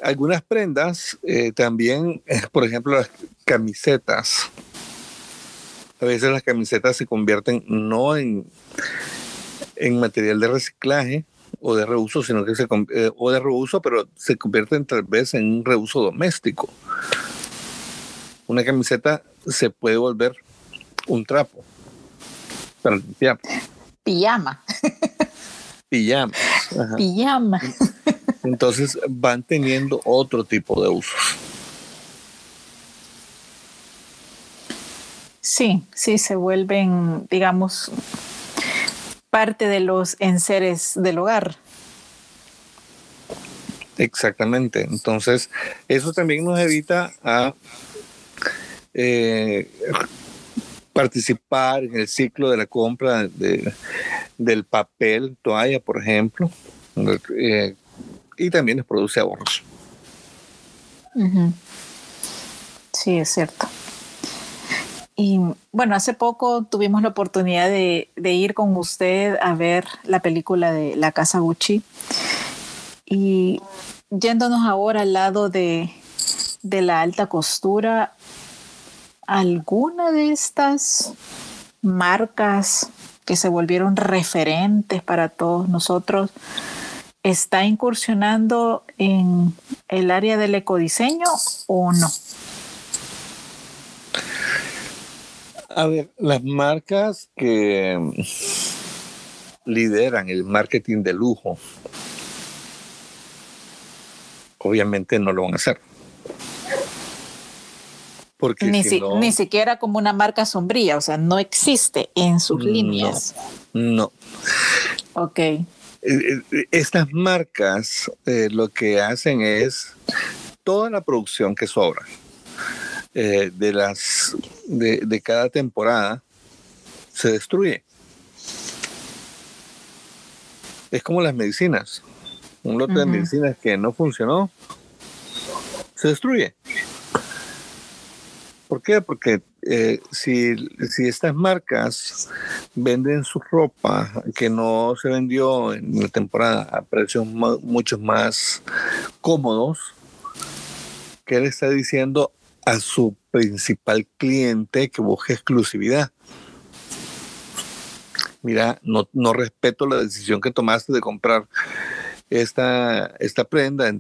Algunas 0.03 0.43
prendas 0.43 1.19
eh, 1.23 1.53
también, 1.53 2.23
por 2.53 2.65
ejemplo, 2.65 2.95
las 2.95 3.11
camisetas. 3.45 4.51
A 6.01 6.05
veces 6.05 6.31
las 6.31 6.43
camisetas 6.43 6.97
se 6.97 7.07
convierten 7.07 7.65
no 7.67 8.17
en 8.17 8.47
en 9.77 10.01
material 10.01 10.41
de 10.41 10.49
reciclaje 10.49 11.25
o 11.61 11.75
de 11.75 11.87
reuso, 11.87 12.23
sino 12.23 12.45
que 12.45 12.55
se 12.55 12.67
eh, 12.95 13.11
o 13.17 13.31
de 13.31 13.41
reuso, 13.41 13.81
pero 13.81 14.09
se 14.17 14.37
convierte 14.37 14.79
tal 14.81 15.03
vez 15.03 15.35
en 15.35 15.59
un 15.59 15.65
reuso 15.65 16.03
doméstico. 16.03 16.69
Una 18.47 18.65
camiseta 18.65 19.23
se 19.47 19.71
puede 19.71 19.97
volver 19.97 20.37
un 21.07 21.25
trapo 21.25 21.65
para 22.83 22.97
limpiar. 22.97 23.39
Pijama. 24.03 24.63
Pijama. 25.89 26.33
Pijama. 26.97 27.61
Entonces 28.43 28.99
van 29.09 29.43
teniendo 29.43 30.01
otro 30.05 30.45
tipo 30.45 30.83
de 30.83 30.89
usos. 30.91 31.37
Sí, 35.41 35.83
sí, 35.95 36.19
se 36.19 36.37
vuelven, 36.37 37.27
digamos, 37.31 37.91
parte 39.35 39.67
de 39.67 39.81
los 39.81 40.15
enseres 40.21 40.93
del 40.95 41.19
hogar. 41.19 41.57
Exactamente. 43.99 44.83
Entonces, 44.89 45.51
eso 45.89 46.13
también 46.13 46.45
nos 46.45 46.57
evita 46.61 47.13
a 47.21 47.53
eh, 48.93 49.69
participar 50.93 51.83
en 51.83 51.97
el 51.97 52.07
ciclo 52.07 52.49
de 52.49 52.59
la 52.59 52.67
compra 52.67 53.27
de, 53.27 53.73
del 54.39 54.63
papel, 54.63 55.37
toalla, 55.43 55.81
por 55.81 55.99
ejemplo, 55.99 56.49
eh, 57.37 57.75
y 58.39 58.51
también 58.51 58.79
les 58.79 58.87
produce 58.87 59.19
ahorros. 59.19 59.65
Sí, 62.93 63.19
es 63.19 63.31
cierto. 63.31 63.67
Y 65.17 65.41
bueno, 65.71 65.95
hace 65.95 66.15
poco 66.15 66.65
tuvimos 66.65 67.03
la 67.03 67.11
oportunidad 67.11 67.69
de, 67.69 68.09
ir 68.17 68.55
con 68.55 68.77
usted 68.77 69.37
a 69.41 69.55
ver 69.55 69.87
la 70.03 70.21
película 70.21 70.73
de 70.73 70.97
La 70.97 71.13
Casa 71.13 71.39
Gucci. 71.39 71.83
Y 73.07 73.61
yéndonos 74.11 74.67
ahora 74.67 75.03
al 75.03 75.13
lado 75.13 75.51
de, 75.51 75.91
de 76.63 76.83
la 76.83 77.01
alta 77.01 77.27
costura, 77.27 78.15
alguna 79.27 80.11
de 80.11 80.33
estas 80.33 81.13
marcas 81.81 82.89
que 83.25 83.37
se 83.37 83.49
volvieron 83.49 83.97
referentes 83.97 85.03
para 85.03 85.29
todos 85.29 85.69
nosotros 85.69 86.31
está 87.23 87.65
incursionando 87.65 88.85
en 88.99 89.55
el 89.89 90.11
área 90.11 90.37
del 90.37 90.55
ecodiseño 90.55 91.27
o 91.67 91.93
no? 91.93 92.09
A 95.75 95.87
ver, 95.87 96.11
las 96.19 96.43
marcas 96.43 97.31
que 97.37 97.99
lideran 99.65 100.29
el 100.29 100.45
marketing 100.45 101.03
de 101.03 101.13
lujo, 101.13 101.59
obviamente 104.59 105.19
no 105.19 105.33
lo 105.33 105.43
van 105.43 105.55
a 105.55 105.57
hacer 105.57 105.81
ni, 109.21 109.33
siquiera 109.33 109.79
como 109.79 109.99
una 109.99 110.13
marca 110.13 110.45
sombría, 110.45 110.97
o 110.97 111.01
sea, 111.01 111.17
no 111.17 111.39
existe 111.39 112.11
en 112.15 112.41
sus 112.41 112.63
líneas. 112.63 113.35
No. 113.73 114.13
Ok. 115.15 115.39
Eh, 115.39 115.65
eh, 116.03 116.43
estas 116.71 117.13
marcas 117.13 118.11
eh, 118.27 118.49
lo 118.51 118.69
que 118.69 119.01
hacen 119.01 119.41
es 119.41 119.93
toda 120.63 120.91
la 120.91 121.01
producción 121.01 121.55
que 121.55 121.67
sobra 121.67 122.03
de, 123.15 123.73
las, 123.73 124.37
de, 124.67 125.21
cada 125.23 125.49
temporada 125.49 126.23
se 127.13 127.33
destruye. 127.33 127.85
Es 130.91 131.03
como 131.03 131.23
las 131.23 131.35
medicinas. 131.35 132.03
Un 132.63 132.79
lote 132.79 132.95
de 132.95 133.07
medicinas 133.07 133.57
que 133.59 133.77
no 133.77 133.93
funcionó, 133.93 134.51
se 135.95 136.09
destruye. 136.09 136.55
¿Por 138.69 138.83
qué? 138.83 139.01
Porque 139.01 139.43
eh, 139.63 140.01
si, 140.11 140.55
estas 140.99 141.35
marcas 141.35 142.29
venden 142.75 143.25
su 143.25 143.39
ropa 143.39 144.25
que 144.35 144.51
no 144.51 144.95
se 145.01 145.09
vendió 145.09 145.73
en 145.73 146.01
la 146.01 146.09
temporada 146.09 146.63
a 146.65 146.83
precios 146.83 147.27
mucho 147.27 147.99
más 147.99 148.63
cómodos, 149.21 149.95
¿qué 151.25 151.41
le 151.41 151.49
está 151.49 151.71
diciendo 151.71 152.33
a 152.67 152.79
su 152.81 153.17
principal 153.31 154.07
cliente 154.17 154.91
que 154.91 155.03
busque 155.03 155.33
exclusividad? 155.33 156.11
Mira, 158.43 158.79
no, 158.83 159.33
respeto 159.33 159.87
la 159.87 159.97
decisión 159.97 160.41
que 160.41 160.51
tomaste 160.51 160.93
de 160.93 161.01
comprar 161.01 161.49
esta, 162.29 163.07
esta 163.19 163.45
prenda 163.45 163.91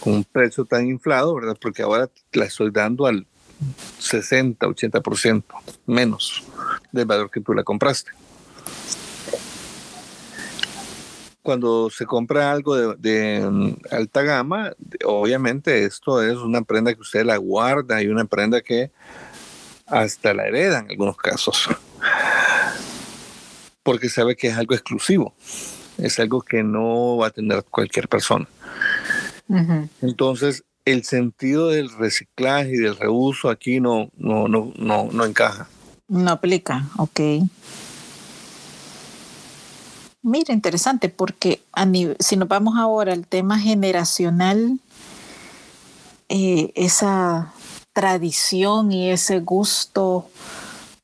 con 0.00 0.14
un 0.14 0.24
precio 0.24 0.64
tan 0.64 0.88
inflado, 0.88 1.34
¿verdad? 1.34 1.56
Porque 1.60 1.82
ahora 1.82 2.10
la 2.32 2.44
estoy 2.44 2.70
dando 2.70 3.06
al 3.06 3.26
60, 3.98 4.66
80% 4.66 5.44
menos 5.86 6.44
del 6.92 7.06
valor 7.06 7.30
que 7.30 7.40
tú 7.40 7.54
la 7.54 7.64
compraste. 7.64 8.10
Cuando 11.48 11.88
se 11.88 12.04
compra 12.04 12.52
algo 12.52 12.76
de, 12.94 13.40
mm, 13.40 13.76
alta 13.90 14.20
gama, 14.20 14.74
obviamente 15.02 15.86
esto 15.86 16.22
es 16.22 16.36
una 16.36 16.60
prenda 16.60 16.92
que 16.92 17.00
usted 17.00 17.24
la 17.24 17.38
guarda 17.38 18.02
y 18.02 18.08
una 18.08 18.26
prenda 18.26 18.60
que 18.60 18.90
hasta 19.86 20.34
la 20.34 20.46
hereda 20.46 20.80
en 20.80 20.90
algunos 20.90 21.16
casos, 21.16 21.70
porque 23.82 24.10
sabe 24.10 24.36
que 24.36 24.48
es 24.48 24.58
algo 24.58 24.74
exclusivo, 24.74 25.34
es 25.96 26.18
algo 26.18 26.42
que 26.42 26.62
no 26.62 27.16
va 27.16 27.28
a 27.28 27.30
tener 27.30 27.64
cualquier 27.64 28.08
persona. 28.08 28.46
Entonces, 30.02 30.64
el 30.84 31.04
sentido 31.04 31.70
del 31.70 31.88
reciclaje 31.96 32.72
y 32.72 32.76
del 32.76 32.94
reuso 32.94 33.48
aquí 33.48 33.80
no, 33.80 34.10
no, 34.18 34.48
no, 34.48 34.70
no, 34.76 35.08
no 35.10 35.24
encaja. 35.24 35.66
No 36.08 36.30
aplica, 36.30 36.90
ok. 36.98 37.20
Mira, 40.28 40.52
interesante, 40.52 41.08
porque 41.08 41.62
si 42.18 42.36
nos 42.36 42.48
vamos 42.48 42.76
ahora 42.76 43.14
al 43.14 43.26
tema 43.26 43.58
generacional, 43.58 44.78
eh, 46.28 46.70
esa 46.74 47.54
tradición 47.94 48.92
y 48.92 49.10
ese 49.10 49.38
gusto 49.40 50.28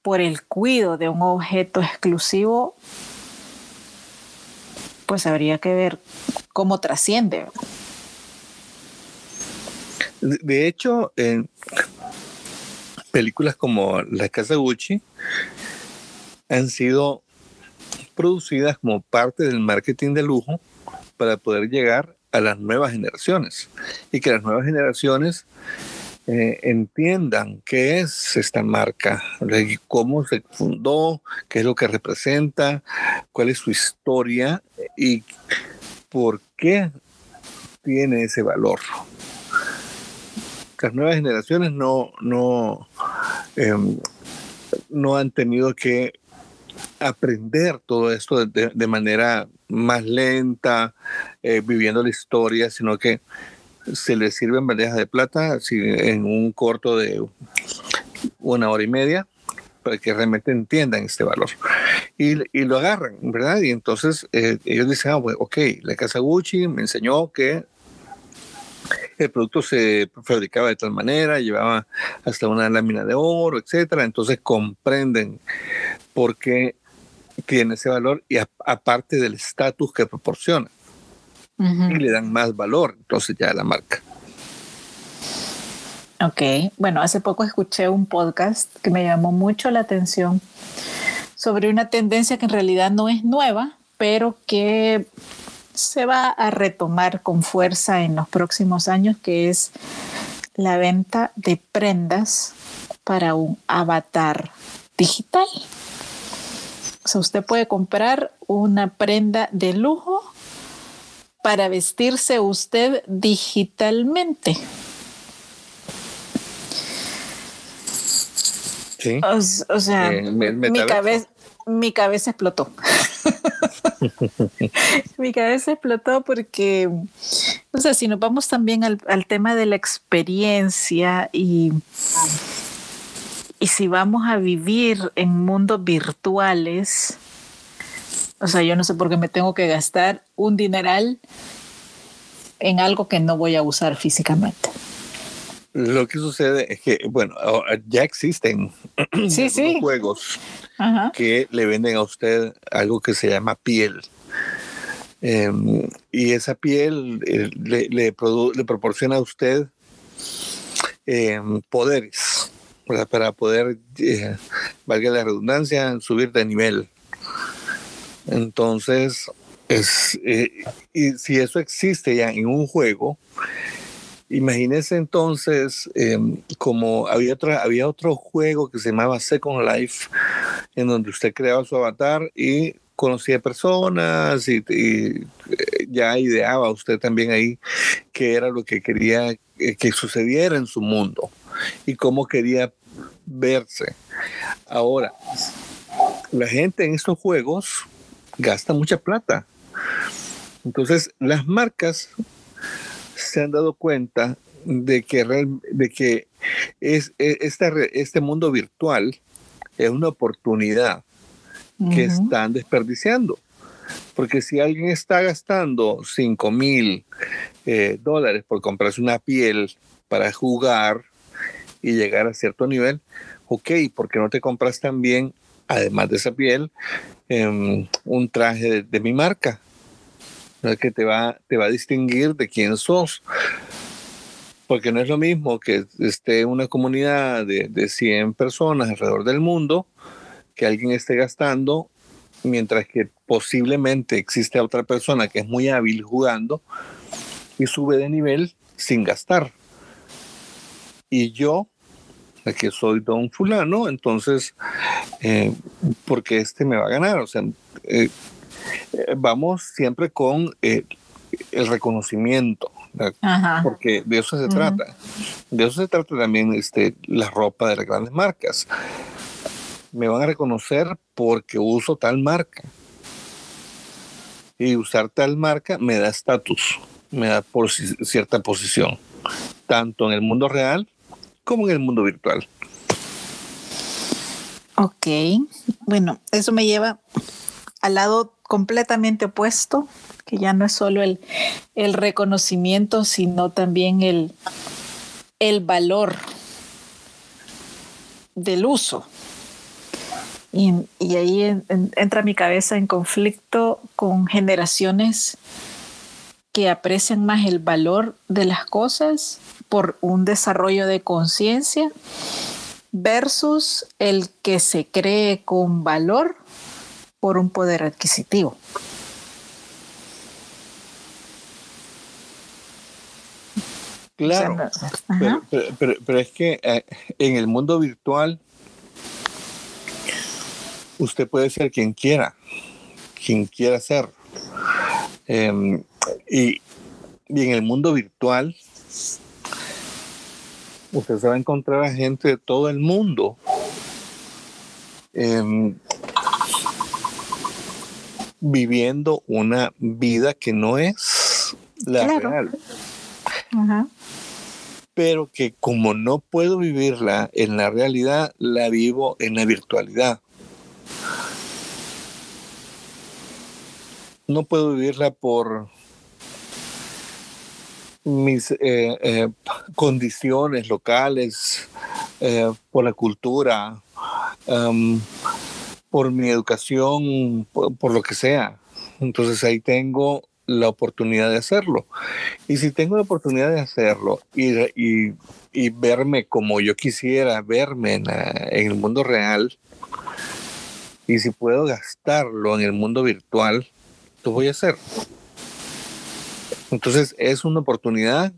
por 0.02 0.20
el 0.20 0.42
cuidado 0.42 0.98
de 0.98 1.08
un 1.08 1.22
objeto 1.22 1.80
exclusivo, 1.80 2.76
pues 5.06 5.26
habría 5.26 5.56
que 5.56 5.72
ver 5.72 5.98
cómo 6.52 6.78
trasciende. 6.80 7.46
De 10.20 10.66
hecho, 10.66 11.14
en 11.16 11.48
películas 13.10 13.56
como 13.56 14.02
La 14.02 14.28
Casa 14.28 14.56
Gucci 14.56 15.00
han 16.50 16.68
sido 16.68 17.23
producidas 18.14 18.78
como 18.78 19.02
parte 19.02 19.44
del 19.44 19.60
marketing 19.60 20.14
de 20.14 20.22
lujo 20.22 20.60
para 21.16 21.36
poder 21.36 21.68
llegar 21.68 22.16
a 22.32 22.40
las 22.40 22.58
nuevas 22.58 22.92
generaciones. 22.92 23.68
Y 24.10 24.20
que 24.20 24.32
las 24.32 24.42
nuevas 24.42 24.64
generaciones 24.64 25.46
eh, 26.26 26.58
entiendan 26.62 27.60
qué 27.66 28.00
es 28.00 28.36
esta 28.36 28.62
marca, 28.62 29.22
cómo 29.88 30.26
se 30.26 30.42
fundó, 30.52 31.20
qué 31.48 31.58
es 31.58 31.64
lo 31.64 31.74
que 31.74 31.86
representa, 31.86 32.82
cuál 33.30 33.50
es 33.50 33.58
su 33.58 33.70
historia 33.70 34.62
y 34.96 35.22
por 36.08 36.40
qué 36.56 36.90
tiene 37.82 38.24
ese 38.24 38.42
valor. 38.42 38.80
Las 40.80 40.94
nuevas 40.94 41.14
generaciones 41.14 41.72
no, 41.72 42.12
no, 42.20 42.88
em, 43.56 43.98
no 44.90 45.16
han 45.16 45.30
tenido 45.30 45.74
que 45.74 46.12
aprender 47.00 47.78
todo 47.78 48.12
esto 48.12 48.46
de, 48.46 48.86
manera 48.86 49.48
más 49.68 50.04
lenta, 50.04 50.94
eh, 51.42 51.62
viviendo 51.64 52.02
la 52.02 52.08
historia, 52.08 52.70
sino 52.70 52.98
que 52.98 53.20
se 53.92 54.16
les 54.16 54.34
sirven 54.34 54.66
bandejas 54.66 54.96
de 54.96 55.06
plata 55.06 55.58
en 55.70 56.24
un 56.24 56.52
corto 56.52 56.96
de 56.96 57.22
una 58.38 58.70
hora 58.70 58.82
y 58.82 58.88
media 58.88 59.26
para 59.82 59.98
que 59.98 60.14
realmente 60.14 60.50
entiendan 60.50 61.04
este 61.04 61.24
valor. 61.24 61.50
Y, 62.16 62.36
y 62.58 62.64
lo 62.64 62.78
agarran, 62.78 63.16
¿verdad? 63.20 63.60
Y 63.60 63.70
entonces 63.70 64.26
eh, 64.32 64.58
ellos 64.64 64.88
dicen, 64.88 65.12
ah, 65.12 65.16
ok, 65.18 65.58
la 65.82 65.94
casa 65.94 66.20
Gucci 66.20 66.66
me 66.66 66.82
enseñó 66.82 67.30
que 67.30 67.64
el 69.18 69.30
producto 69.30 69.62
se 69.62 70.10
fabricaba 70.22 70.68
de 70.68 70.76
tal 70.76 70.90
manera, 70.90 71.38
llevaba 71.38 71.86
hasta 72.24 72.48
una 72.48 72.68
lámina 72.68 73.04
de 73.04 73.14
oro, 73.14 73.58
etcétera. 73.58 74.04
Entonces 74.04 74.40
comprenden 74.42 75.38
por 76.14 76.36
qué 76.36 76.76
tiene 77.44 77.74
ese 77.74 77.90
valor 77.90 78.24
y 78.28 78.38
aparte 78.64 79.16
del 79.16 79.34
estatus 79.34 79.92
que 79.92 80.06
proporciona. 80.06 80.70
Y 81.58 81.94
le 81.94 82.10
dan 82.10 82.32
más 82.32 82.56
valor 82.56 82.96
entonces 82.98 83.36
ya 83.38 83.50
a 83.50 83.54
la 83.54 83.62
marca. 83.62 84.02
Ok, 86.20 86.72
bueno, 86.78 87.02
hace 87.02 87.20
poco 87.20 87.44
escuché 87.44 87.88
un 87.88 88.06
podcast 88.06 88.74
que 88.80 88.90
me 88.90 89.04
llamó 89.04 89.30
mucho 89.30 89.70
la 89.70 89.80
atención 89.80 90.40
sobre 91.36 91.68
una 91.68 91.90
tendencia 91.90 92.38
que 92.38 92.46
en 92.46 92.50
realidad 92.50 92.90
no 92.90 93.08
es 93.08 93.24
nueva, 93.24 93.76
pero 93.98 94.36
que 94.46 95.06
se 95.74 96.06
va 96.06 96.28
a 96.28 96.50
retomar 96.50 97.22
con 97.22 97.42
fuerza 97.42 98.02
en 98.02 98.16
los 98.16 98.28
próximos 98.28 98.88
años, 98.88 99.16
que 99.22 99.50
es 99.50 99.70
la 100.54 100.78
venta 100.78 101.32
de 101.36 101.60
prendas 101.72 102.54
para 103.02 103.34
un 103.34 103.58
avatar 103.66 104.50
digital. 104.96 105.46
O 107.04 107.08
sea, 107.08 107.20
usted 107.20 107.44
puede 107.44 107.68
comprar 107.68 108.32
una 108.46 108.94
prenda 108.94 109.48
de 109.52 109.74
lujo 109.74 110.22
para 111.42 111.68
vestirse 111.68 112.40
usted 112.40 113.02
digitalmente. 113.06 114.56
Sí. 118.98 119.20
O, 119.22 119.80
sea, 119.80 120.10
Eh, 120.10 120.22
mi, 120.22 120.86
cabeza, 120.86 121.28
mi 121.66 121.92
cabeza 121.92 122.30
explotó. 122.30 122.70
mi 125.18 125.32
cabeza 125.32 125.72
explotó 125.72 126.22
porque, 126.22 126.88
o 127.70 127.78
sea, 127.78 127.92
si 127.92 128.08
nos 128.08 128.18
vamos 128.18 128.48
también 128.48 128.82
al, 128.82 128.98
al 129.06 129.26
tema 129.26 129.54
de 129.54 129.66
la 129.66 129.76
experiencia 129.76 131.28
y, 131.34 131.72
y 133.64 133.68
si 133.68 133.88
vamos 133.88 134.24
a 134.26 134.36
vivir 134.36 135.10
en 135.16 135.30
mundos 135.30 135.82
virtuales, 135.82 137.16
o 138.38 138.46
sea, 138.46 138.60
yo 138.62 138.76
no 138.76 138.84
sé 138.84 138.92
por 138.92 139.08
qué 139.08 139.16
me 139.16 139.30
tengo 139.30 139.54
que 139.54 139.66
gastar 139.66 140.22
un 140.36 140.58
dineral 140.58 141.18
en 142.60 142.78
algo 142.78 143.08
que 143.08 143.20
no 143.20 143.38
voy 143.38 143.56
a 143.56 143.62
usar 143.62 143.96
físicamente. 143.96 144.68
Lo 145.72 146.06
que 146.06 146.18
sucede 146.18 146.74
es 146.74 146.82
que, 146.82 146.98
bueno, 147.08 147.36
ya 147.88 148.02
existen 148.02 148.70
Sí, 149.30 149.44
algunos 149.44 149.52
sí. 149.54 149.78
juegos 149.80 150.40
Ajá. 150.76 151.10
que 151.14 151.48
le 151.50 151.64
venden 151.64 151.96
a 151.96 152.02
usted 152.02 152.52
algo 152.70 153.00
que 153.00 153.14
se 153.14 153.30
llama 153.30 153.54
piel. 153.54 154.02
Em, 155.22 155.88
y 156.12 156.32
esa 156.32 156.54
piel 156.54 157.18
eh, 157.26 157.48
le, 157.58 157.88
le 157.88 158.14
le 158.54 158.64
proporciona 158.66 159.16
a 159.16 159.20
usted 159.20 159.68
em, 161.06 161.62
poderes 161.70 162.33
para 163.08 163.32
poder, 163.32 163.78
eh, 163.98 164.36
valga 164.86 165.10
la 165.10 165.24
redundancia, 165.24 165.98
subir 166.00 166.32
de 166.32 166.44
nivel. 166.44 166.88
Entonces, 168.26 169.30
es, 169.68 170.18
eh, 170.24 170.50
y 170.92 171.12
si 171.12 171.38
eso 171.38 171.58
existe 171.58 172.16
ya 172.16 172.30
en 172.30 172.46
un 172.46 172.66
juego, 172.66 173.18
imagínese 174.28 174.96
entonces 174.96 175.90
em, 175.94 176.38
como 176.58 177.06
había, 177.08 177.34
otra, 177.34 177.62
había 177.62 177.88
otro 177.88 178.16
juego 178.16 178.70
que 178.70 178.78
se 178.78 178.90
llamaba 178.90 179.20
Second 179.20 179.66
Life, 179.68 180.08
en 180.74 180.88
donde 180.88 181.10
usted 181.10 181.32
creaba 181.32 181.64
su 181.64 181.76
avatar 181.76 182.30
y 182.34 182.74
conocía 182.96 183.40
personas 183.40 184.48
y, 184.48 184.64
y, 184.68 185.06
eh, 185.50 185.86
ya 185.88 186.18
ideaba 186.18 186.70
usted 186.70 186.98
también 186.98 187.32
ahí 187.32 187.58
qué 188.12 188.34
era 188.34 188.50
lo 188.50 188.64
que 188.64 188.80
quería 188.80 189.34
eh, 189.58 189.76
que 189.76 189.90
sucediera 189.92 190.56
en 190.56 190.66
su 190.66 190.80
mundo 190.80 191.30
y 191.86 191.94
cómo 191.96 192.26
quería 192.26 192.72
verse. 193.26 193.94
Ahora, 194.68 195.12
la 196.32 196.46
gente 196.46 196.84
en 196.84 196.94
estos 196.94 197.18
juegos 197.18 197.84
gasta 198.38 198.72
mucha 198.72 198.96
plata. 198.98 199.46
Entonces, 200.64 201.10
las 201.18 201.46
marcas 201.46 202.08
se 203.14 203.42
han 203.42 203.50
dado 203.50 203.74
cuenta 203.74 204.36
de 204.64 205.02
que, 205.02 205.24
real- 205.24 205.60
de 205.70 205.90
que 205.90 206.26
es, 206.80 207.12
es- 207.18 207.36
esta 207.40 207.68
este 207.92 208.20
mundo 208.20 208.50
virtual 208.50 209.18
es 209.78 209.90
una 209.90 210.08
oportunidad 210.08 211.02
que 211.94 212.04
están 212.04 212.52
desperdiciando. 212.52 213.38
Porque 214.14 214.40
si 214.40 214.60
alguien 214.60 214.88
está 214.90 215.20
gastando 215.20 216.00
5 216.04 216.50
mil 216.50 217.04
eh, 217.66 217.98
dólares 218.00 218.44
por 218.46 218.60
comprarse 218.60 219.00
una 219.02 219.18
piel 219.18 219.76
para 220.08 220.32
jugar 220.32 221.04
y 221.84 221.92
llegar 221.92 222.26
a 222.26 222.32
cierto 222.32 222.66
nivel, 222.66 223.00
ok, 223.46 223.70
¿por 223.94 224.08
qué 224.08 224.18
no 224.18 224.30
te 224.30 224.40
compras 224.40 224.80
también, 224.80 225.34
además 225.68 226.08
de 226.08 226.16
esa 226.16 226.32
piel, 226.32 226.70
em, 227.28 227.86
un 228.06 228.30
traje 228.30 228.82
de, 228.82 229.00
mi 229.00 229.12
marca? 229.12 229.60
que 230.80 230.90
te 230.90 231.04
va, 231.04 231.38
te 231.46 231.58
va 231.58 231.66
a 231.66 231.70
distinguir 231.70 232.34
de 232.36 232.48
quién 232.48 232.78
sos. 232.78 233.22
Porque 234.66 234.92
no 234.92 235.00
es 235.00 235.10
lo 235.10 235.18
mismo 235.18 235.60
que 235.60 235.84
esté 235.98 236.46
una 236.46 236.68
comunidad 236.68 237.44
de, 237.44 237.68
de 237.68 237.86
100 237.90 238.32
personas 238.32 238.88
alrededor 238.88 239.24
del 239.24 239.40
mundo 239.40 239.86
que 240.54 240.64
alguien 240.64 240.92
esté 240.92 241.16
gastando, 241.16 241.90
mientras 242.44 242.86
que 242.88 243.10
posiblemente 243.26 244.16
existe 244.16 244.58
otra 244.58 244.84
persona 244.84 245.28
que 245.28 245.40
es 245.40 245.46
muy 245.46 245.68
hábil 245.68 246.00
jugando 246.02 246.62
y 247.58 247.66
sube 247.66 247.98
de 247.98 248.08
nivel 248.08 248.54
sin 248.74 249.04
gastar. 249.04 249.52
Y 251.10 251.32
yo, 251.32 251.68
que 252.52 252.70
soy 252.70 253.00
don 253.00 253.30
fulano, 253.30 253.88
entonces, 253.88 254.54
eh, 255.20 255.52
porque 256.04 256.38
este 256.38 256.64
me 256.64 256.76
va 256.76 256.86
a 256.86 256.90
ganar? 256.90 257.18
O 257.18 257.26
sea, 257.26 257.42
eh, 257.84 258.08
eh, 258.92 259.14
vamos 259.16 259.62
siempre 259.74 260.10
con 260.10 260.50
eh, 260.62 260.84
el 261.52 261.66
reconocimiento, 261.66 262.70
porque 263.62 264.02
de 264.04 264.18
eso 264.18 264.38
se 264.38 264.48
trata. 264.48 264.94
De 265.50 265.64
eso 265.64 265.80
se 265.82 265.88
trata 265.88 266.16
también 266.16 266.52
este, 266.54 266.94
la 267.06 267.28
ropa 267.30 267.68
de 267.68 267.76
las 267.76 267.86
grandes 267.86 268.12
marcas. 268.12 268.68
Me 269.92 270.08
van 270.08 270.22
a 270.22 270.26
reconocer 270.26 270.96
porque 271.14 271.58
uso 271.58 271.96
tal 271.96 272.18
marca. 272.18 272.62
Y 274.58 274.76
usar 274.76 275.08
tal 275.08 275.36
marca 275.36 275.78
me 275.78 275.98
da 275.98 276.08
estatus, 276.08 276.78
me 277.10 277.26
da 277.26 277.42
posi- 277.42 277.96
cierta 278.04 278.38
posición, 278.38 278.98
tanto 279.66 280.06
en 280.06 280.12
el 280.12 280.20
mundo 280.20 280.48
real 280.48 280.88
como 281.44 281.66
en 281.66 281.72
el 281.72 281.78
mundo 281.78 282.02
virtual. 282.02 282.46
Ok, 284.76 285.06
bueno, 285.80 286.18
eso 286.32 286.50
me 286.52 286.66
lleva 286.66 286.98
al 287.80 287.94
lado 287.94 288.32
completamente 288.42 289.26
opuesto, 289.26 289.86
que 290.24 290.36
ya 290.38 290.52
no 290.52 290.64
es 290.64 290.72
solo 290.72 291.02
el, 291.02 291.20
el 291.74 291.94
reconocimiento, 291.94 293.04
sino 293.04 293.50
también 293.50 294.02
el, 294.02 294.32
el 295.38 295.60
valor 295.60 296.16
del 298.34 298.66
uso. 298.66 299.06
Y, 300.52 300.72
y 300.98 301.16
ahí 301.16 301.42
en- 301.42 301.64
en- 301.68 301.92
entra 301.96 302.22
mi 302.22 302.34
cabeza 302.34 302.76
en 302.76 302.86
conflicto 302.86 303.80
con 303.96 304.26
generaciones 304.26 305.36
que 306.54 306.70
aprecian 306.70 307.26
más 307.26 307.44
el 307.46 307.58
valor 307.58 308.14
de 308.28 308.44
las 308.44 308.64
cosas 308.64 309.40
por 309.68 309.98
un 310.00 310.24
desarrollo 310.24 310.86
de 310.86 311.00
conciencia 311.00 311.90
versus 312.92 313.86
el 313.98 314.28
que 314.40 314.60
se 314.60 314.86
cree 314.86 315.42
con 315.44 315.82
valor 315.82 316.36
por 317.18 317.38
un 317.38 317.50
poder 317.50 317.82
adquisitivo. 317.82 318.56
Claro, 324.16 324.54
O 324.54 324.56
sea, 324.56 324.90
no- 325.08 325.18
pero, 325.18 325.26
ajá. 325.30 325.42
pero- 325.50 325.74
pero- 325.78 325.94
pero 326.06 326.18
es 326.20 326.30
que 326.30 326.60
eh, 326.62 326.84
en 327.18 327.36
el 327.36 327.48
mundo 327.48 327.80
virtual 327.80 328.38
usted 330.98 331.28
puede 331.28 331.50
ser 331.50 331.72
quien 331.72 331.92
quiera, 331.92 332.34
quien 333.24 333.46
quiera 333.46 333.80
ser. 333.80 334.08
Em, 335.26 335.82
y, 336.30 336.60
y 337.28 337.42
en 337.42 337.50
el 337.50 337.62
mundo 337.62 337.92
virtual 337.92 338.54
usted 340.92 341.18
se 341.18 341.28
va 341.28 341.34
a 341.34 341.38
encontrar 341.38 341.84
a 341.84 341.92
gente 341.92 342.28
de 342.28 342.36
todo 342.38 342.68
el 342.68 342.78
mundo. 342.78 343.36
em, 345.12 345.76
viviendo 348.40 349.22
una 349.26 349.72
vida 349.78 350.34
que 350.34 350.52
no 350.52 350.76
es 350.76 351.56
la 351.86 352.04
Claro. 352.06 352.30
real 352.30 352.50
Ajá. 353.56 353.86
pero 354.92 355.30
que 355.32 355.54
como 355.60 355.94
no 355.94 356.18
puedo 356.18 356.58
vivirla 356.58 357.30
en 357.32 357.56
la 357.56 357.70
realidad, 357.70 358.32
la 358.38 358.68
vivo 358.68 359.16
en 359.18 359.34
la 359.36 359.44
virtualidad. 359.44 360.20
No 364.26 364.42
puedo 364.44 364.74
vivirla 364.74 365.10
por 365.10 365.68
mis 368.04 368.50
eh, 368.50 368.58
eh, 368.60 369.28
condiciones 369.74 370.68
locales, 370.68 371.66
eh, 372.20 372.52
por 372.70 372.84
la 372.84 372.92
cultura, 372.92 373.80
em, 374.46 375.00
por 375.90 376.10
mi 376.10 376.28
educación, 376.28 377.46
por, 377.52 377.92
lo 377.92 378.02
que 378.02 378.14
sea. 378.14 378.58
Entonces 379.00 379.42
ahí 379.44 379.58
tengo 379.60 380.22
la 380.46 380.68
oportunidad 380.68 381.30
de 381.30 381.38
hacerlo. 381.38 381.86
Y 382.46 382.58
si 382.58 382.70
tengo 382.70 382.96
la 382.96 383.02
oportunidad 383.02 383.50
de 383.50 383.60
hacerlo 383.60 384.20
y, 384.34 384.52
y- 384.76 385.14
y 385.52 385.70
verme 385.70 386.26
como 386.26 386.60
yo 386.60 386.74
quisiera 386.76 387.40
verme 387.40 387.94
en, 387.94 388.04
la- 388.04 388.48
en 388.50 388.66
el 388.66 388.74
mundo 388.74 389.02
real, 389.02 389.56
y 391.06 391.18
si 391.18 391.30
puedo 391.30 391.64
gastarlo 391.64 392.54
en 392.58 392.62
el 392.62 392.72
mundo 392.72 393.02
virtual, 393.02 393.66
proyecto 394.22 394.30
voy 394.30 394.48
a 394.48 394.50
hacer. 394.52 394.76
Entonces 396.74 397.14
es 397.18 397.44
una 397.44 397.60
oportunidad 397.60 398.32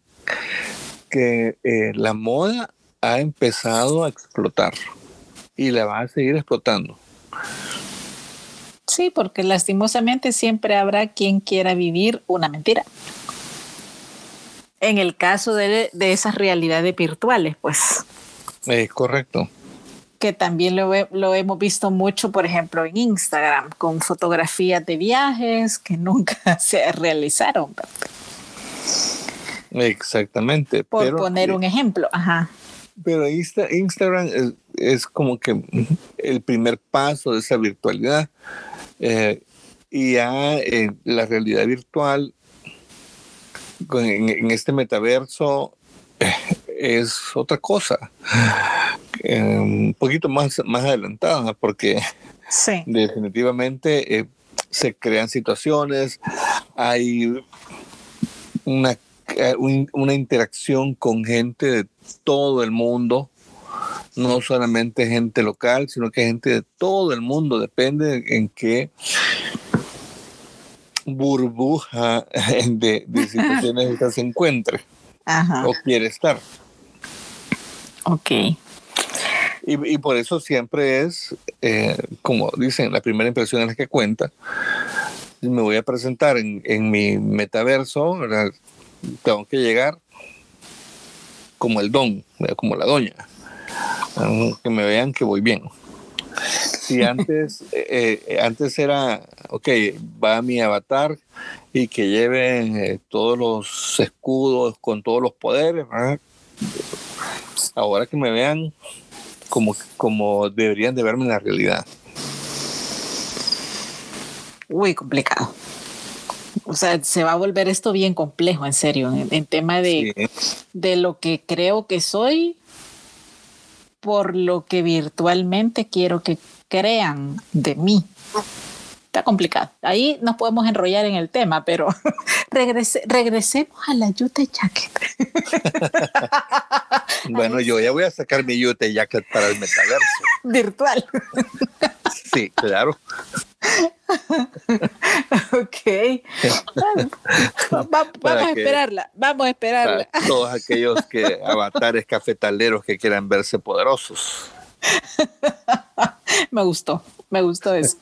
que 1.08 1.56
eh, 1.64 1.92
la 1.94 2.12
moda 2.12 2.70
ha 3.00 3.20
empezado 3.20 4.04
a 4.04 4.08
explotar 4.08 4.74
y 5.56 5.70
la 5.70 5.86
va 5.86 6.00
a 6.00 6.08
seguir 6.08 6.36
explotando. 6.36 6.98
Sí, 8.86 9.10
porque 9.10 9.42
lastimosamente 9.42 10.32
siempre 10.32 10.76
habrá 10.76 11.08
quien 11.08 11.40
quiera 11.40 11.74
vivir 11.74 12.22
una 12.26 12.48
mentira. 12.48 12.84
En 14.80 14.98
el 14.98 15.16
caso 15.16 15.54
de, 15.54 15.88
de 15.92 16.12
esas 16.12 16.34
realidades 16.34 16.94
virtuales, 16.94 17.56
pues. 17.60 18.04
Es 18.66 18.90
correcto. 18.90 19.48
Que 20.18 20.32
también 20.32 20.76
lo, 20.76 20.92
lo, 21.10 21.34
hemos 21.34 21.58
visto 21.58 21.90
mucho, 21.90 22.30
por 22.30 22.44
ejemplo, 22.44 22.84
en 22.84 22.96
Instagram, 22.96 23.70
con 23.78 24.00
fotografías 24.00 24.84
de 24.84 24.96
viajes 24.98 25.78
que 25.78 25.96
nunca 25.96 26.58
se 26.60 26.92
realizaron. 26.92 27.74
Exactamente. 29.70 30.84
Por 30.84 31.16
poner 31.16 31.52
un 31.52 31.64
ejemplo, 31.64 32.08
ajá. 32.12 32.48
Pero 33.04 33.28
Instagram 33.28 34.54
es, 34.76 35.06
como 35.06 35.38
que 35.38 35.62
el 36.18 36.40
primer 36.40 36.78
paso 36.78 37.32
de 37.32 37.40
esa 37.40 37.56
virtualidad. 37.56 38.30
Eh, 38.98 39.42
y 39.90 40.14
ya 40.14 40.56
eh, 40.58 40.90
la 41.04 41.26
realidad 41.26 41.66
virtual 41.66 42.34
en, 43.92 44.50
este 44.50 44.72
metaverso 44.72 45.76
eh, 46.20 46.32
es 46.78 47.18
otra 47.34 47.58
cosa. 47.58 48.10
un 49.22 49.94
poquito 49.98 50.28
más, 50.28 50.62
más 50.64 50.84
adelantada, 50.84 51.52
porque 51.52 52.00
definitivamente 52.86 54.26
se 54.70 54.94
crean 54.94 55.28
situaciones, 55.28 56.20
hay 56.76 57.42
una 58.66 58.98
eh, 59.34 59.54
una 59.58 60.14
interacción 60.14 60.94
con 60.94 61.24
gente 61.24 61.66
de 61.66 61.86
todo 62.22 62.62
el 62.62 62.70
mundo, 62.70 63.28
no 64.14 64.40
solamente 64.40 65.08
gente 65.08 65.42
local, 65.42 65.88
sino 65.88 66.10
que 66.10 66.26
gente 66.26 66.50
de 66.50 66.62
todo 66.62 67.12
el 67.12 67.20
mundo, 67.20 67.58
depende 67.58 68.24
en 68.28 68.48
qué 68.48 68.90
burbuja 71.04 72.26
de, 72.68 73.04
de 73.06 73.28
situaciones 73.28 73.98
se 74.14 74.20
encuentre 74.20 74.80
o 75.64 75.74
quiere 75.84 76.06
estar. 76.06 76.38
Ok. 78.04 78.30
Y, 79.68 79.98
por 79.98 80.16
eso 80.16 80.38
siempre 80.38 81.02
es, 81.02 81.34
eh, 81.60 81.96
como 82.22 82.52
dicen, 82.56 82.92
la 82.92 83.00
primera 83.00 83.26
impresión 83.26 83.62
es 83.62 83.68
la 83.68 83.74
que 83.74 83.88
cuenta. 83.88 84.30
Me 85.40 85.62
voy 85.62 85.76
a 85.76 85.82
presentar 85.82 86.38
en, 86.38 86.62
en 86.64 86.90
mi 86.90 87.18
metaverso, 87.18 88.18
¿verdad? 88.18 88.52
tengo 89.22 89.44
que 89.46 89.58
llegar 89.58 89.98
como 91.58 91.80
el 91.80 91.90
don, 91.90 92.24
como 92.56 92.76
la 92.76 92.86
doña, 92.86 93.14
que 94.62 94.70
me 94.70 94.84
vean 94.84 95.12
que 95.12 95.24
voy 95.24 95.40
bien. 95.40 95.62
Si 96.80 97.02
antes, 97.02 97.62
eh, 97.72 98.22
eh, 98.26 98.38
antes 98.40 98.78
era, 98.78 99.22
ok, 99.48 99.68
va 100.22 100.42
mi 100.42 100.60
avatar 100.60 101.18
y 101.72 101.88
que 101.88 102.08
lleve 102.08 102.60
eh, 102.60 103.00
todos 103.08 103.38
los 103.38 104.00
escudos 104.00 104.76
con 104.80 105.02
todos 105.02 105.22
los 105.22 105.32
poderes, 105.32 105.86
ahora 107.74 108.06
que 108.06 108.16
me 108.16 108.30
vean 108.30 108.72
como, 109.48 109.74
como 109.96 110.50
deberían 110.50 110.94
de 110.94 111.02
verme 111.02 111.24
en 111.24 111.30
la 111.30 111.38
realidad. 111.38 111.86
Uy, 114.68 114.94
complicado 114.94 115.52
o 116.66 116.74
sea, 116.74 117.02
se 117.02 117.24
va 117.24 117.32
a 117.32 117.36
volver 117.36 117.68
esto 117.68 117.92
bien 117.92 118.14
complejo, 118.14 118.66
en 118.66 118.72
serio, 118.72 119.12
en, 119.12 119.46
tema 119.46 119.80
de, 119.80 120.30
de 120.72 120.96
lo 120.96 121.18
que 121.18 121.42
creo 121.46 121.86
que 121.86 122.00
soy 122.00 122.56
por 124.00 124.36
lo 124.36 124.66
que 124.66 124.82
virtualmente 124.82 125.88
quiero 125.88 126.22
que 126.22 126.38
crean 126.68 127.40
de 127.52 127.74
mí. 127.76 128.04
Está 129.06 129.22
complicado. 129.22 129.70
Ahí 129.80 130.18
nos 130.22 130.36
podemos 130.36 130.66
enrollar 130.66 131.06
en 131.06 131.14
el 131.14 131.30
tema, 131.30 131.64
pero 131.64 131.88
regresemos 132.50 133.78
a 133.88 133.94
la 133.94 134.10
Yute 134.10 134.46
Jacket. 134.46 134.92
bueno, 137.30 137.60
yo 137.60 137.80
ya 137.80 137.92
voy 137.92 138.04
a 138.04 138.10
sacar 138.10 138.44
mi 138.44 138.58
Yute 138.58 138.92
Jacket 138.92 139.24
para 139.32 139.48
el 139.48 139.58
metaverso. 139.58 140.22
Virtual. 140.44 141.06
sí, 142.32 142.50
claro. 142.50 142.98
vamos 147.70 148.08
a 148.24 148.50
esperarla, 148.50 149.10
vamos 149.14 149.46
a 149.46 149.50
esperarla. 149.50 150.08
todos 150.26 150.52
aquellos 150.52 151.04
que 151.06 151.40
avatares 151.44 152.06
cafetaleros 152.06 152.84
que 152.84 152.98
quieran 152.98 153.28
verse 153.28 153.58
poderosos. 153.58 154.50
me 156.50 156.62
gustó, 156.62 157.02
me 157.30 157.42
gustó 157.42 157.74
eso. 157.74 157.96